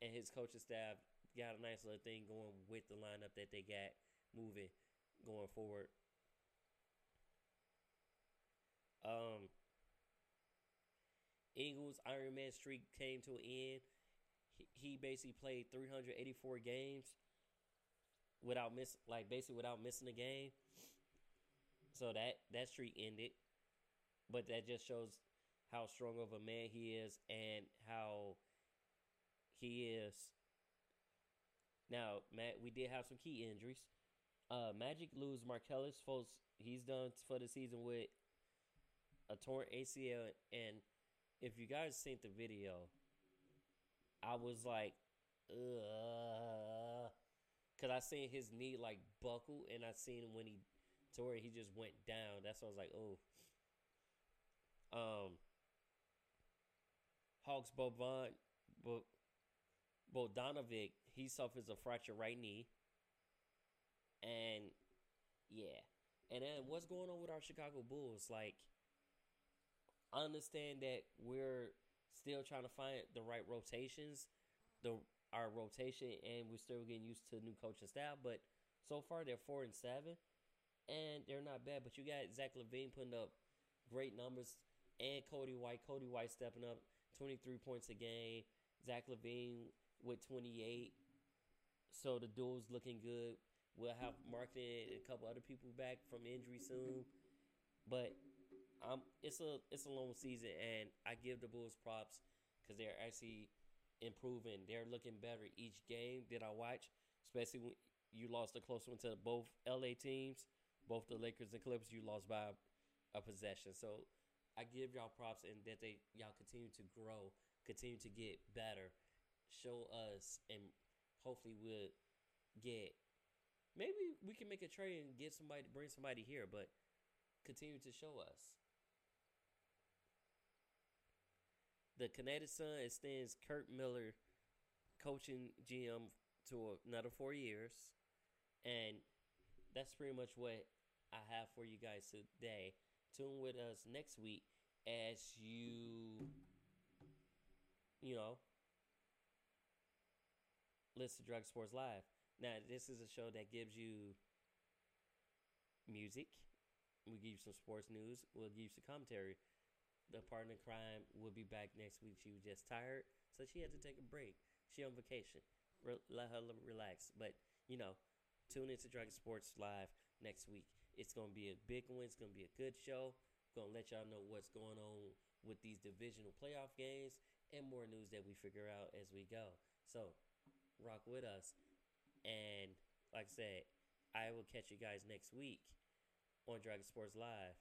[0.00, 0.98] and his coaching staff
[1.36, 3.96] got a nice little thing going with the lineup that they got
[4.36, 4.70] moving
[5.24, 5.88] going forward.
[9.04, 9.50] Um,
[11.56, 13.80] Ingles Iron Man streak came to an end.
[14.56, 17.06] He, he basically played 384 games
[18.42, 20.50] without miss, like basically without missing a game.
[21.92, 23.30] So that that streak ended,
[24.30, 25.18] but that just shows
[25.70, 28.36] how strong of a man he is and how
[29.60, 30.14] he is.
[31.90, 33.76] Now, Matt, we did have some key injuries.
[34.50, 36.32] Uh, Magic lose Markelle Fultz.
[36.58, 38.08] He's done for the season with
[39.32, 40.30] a torn ACL.
[40.52, 40.76] And
[41.40, 42.88] if you guys seen the video,
[44.22, 44.94] I was like,
[45.50, 47.10] ugh.
[47.74, 50.58] Because I seen his knee like buckle, and I seen when he
[51.16, 52.44] tore it, he just went down.
[52.44, 53.18] That's why I was like, oh.
[54.92, 55.32] Um,
[57.44, 58.28] Hawks Boban,
[58.84, 59.02] Bo,
[60.14, 62.66] Bogdanovic, he suffers a fractured right knee.
[64.22, 64.64] And
[65.50, 65.80] yeah.
[66.30, 68.28] And then what's going on with our Chicago Bulls?
[68.30, 68.54] Like,
[70.12, 71.72] I understand that we're
[72.12, 74.28] still trying to find the right rotations,
[74.84, 75.00] the
[75.32, 78.20] our rotation, and we're still getting used to new coaching staff.
[78.22, 78.44] But
[78.84, 80.20] so far, they're four and seven,
[80.88, 81.80] and they're not bad.
[81.84, 83.32] But you got Zach LaVine putting up
[83.88, 84.60] great numbers,
[85.00, 85.80] and Coby White.
[85.88, 86.84] Coby White stepping up,
[87.16, 88.44] twenty three points a game.
[88.84, 89.72] Zach LaVine
[90.04, 90.92] with twenty eight.
[91.88, 93.40] So the duel's looking good.
[93.76, 97.08] We'll have marketing and a couple other people back from injury soon,
[97.88, 98.12] but
[98.82, 102.20] um, it's a it's a long season, and I give the Bulls props
[102.62, 103.48] because they're actually
[104.00, 104.66] improving.
[104.66, 106.90] They're looking better each game that I watch,
[107.30, 107.74] especially when
[108.12, 110.44] you lost a close one to both LA teams,
[110.88, 111.92] both the Lakers and Clippers.
[111.92, 112.52] You lost by
[113.14, 114.04] a possession, so
[114.58, 117.30] I give y'all props and that they y'all continue to grow,
[117.64, 118.90] continue to get better,
[119.48, 120.60] show us, and
[121.22, 121.94] hopefully we'll
[122.62, 122.92] get.
[123.78, 126.68] Maybe we can make a trade and get somebody, bring somebody here, but
[127.46, 128.52] continue to show us.
[132.02, 134.18] The Connecticut Sun extends Curt Miller
[134.98, 136.10] coaching GM
[136.50, 137.70] to another four years.
[138.66, 138.98] And
[139.72, 140.66] that's pretty much what
[141.14, 142.74] I have for you guys today.
[143.16, 144.42] Tune with us next week
[144.82, 146.26] as you,
[148.02, 148.34] you know,
[150.98, 152.02] listen to Dragon Sports Live.
[152.42, 154.18] Now, this is a show that gives you
[155.86, 156.26] music.
[157.06, 158.26] We give you some sports news.
[158.34, 159.38] We'll give you some commentary
[160.12, 162.20] the partner crime will be back next week.
[162.20, 164.36] She was just tired, so she had to take a break.
[164.68, 165.40] She on vacation.
[165.82, 167.10] Re- let her relax.
[167.16, 167.32] But
[167.66, 167.96] you know,
[168.52, 169.88] tune into Dragon Sports Live
[170.20, 170.68] next week.
[170.94, 172.04] It's gonna be a big one.
[172.04, 173.16] It's gonna be a good show.
[173.56, 177.18] Gonna let y'all know what's going on with these divisional playoff games
[177.52, 179.56] and more news that we figure out as we go.
[179.84, 180.16] So,
[180.80, 181.56] rock with us.
[182.24, 182.72] And
[183.12, 183.60] like I said,
[184.14, 185.60] I will catch you guys next week
[186.46, 187.56] on Dragon Sports Live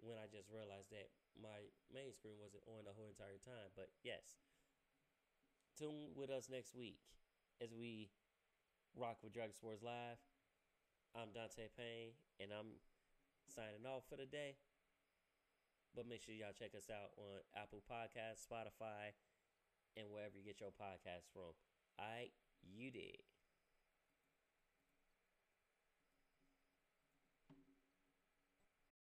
[0.00, 3.74] when I just realized that my main screen wasn't on the whole entire time.
[3.74, 4.38] But yes,
[5.78, 7.02] tune with us next week
[7.62, 8.10] as we
[8.94, 10.18] rock with Dragon Sports Live.
[11.14, 12.82] I'm Dante Payne, and I'm
[13.46, 14.58] signing off for the day.
[15.94, 19.14] But make sure y'all check us out on Apple Podcasts, Spotify,
[19.94, 21.54] and wherever you get your podcasts from.
[21.94, 22.34] Right,
[22.66, 23.22] you did.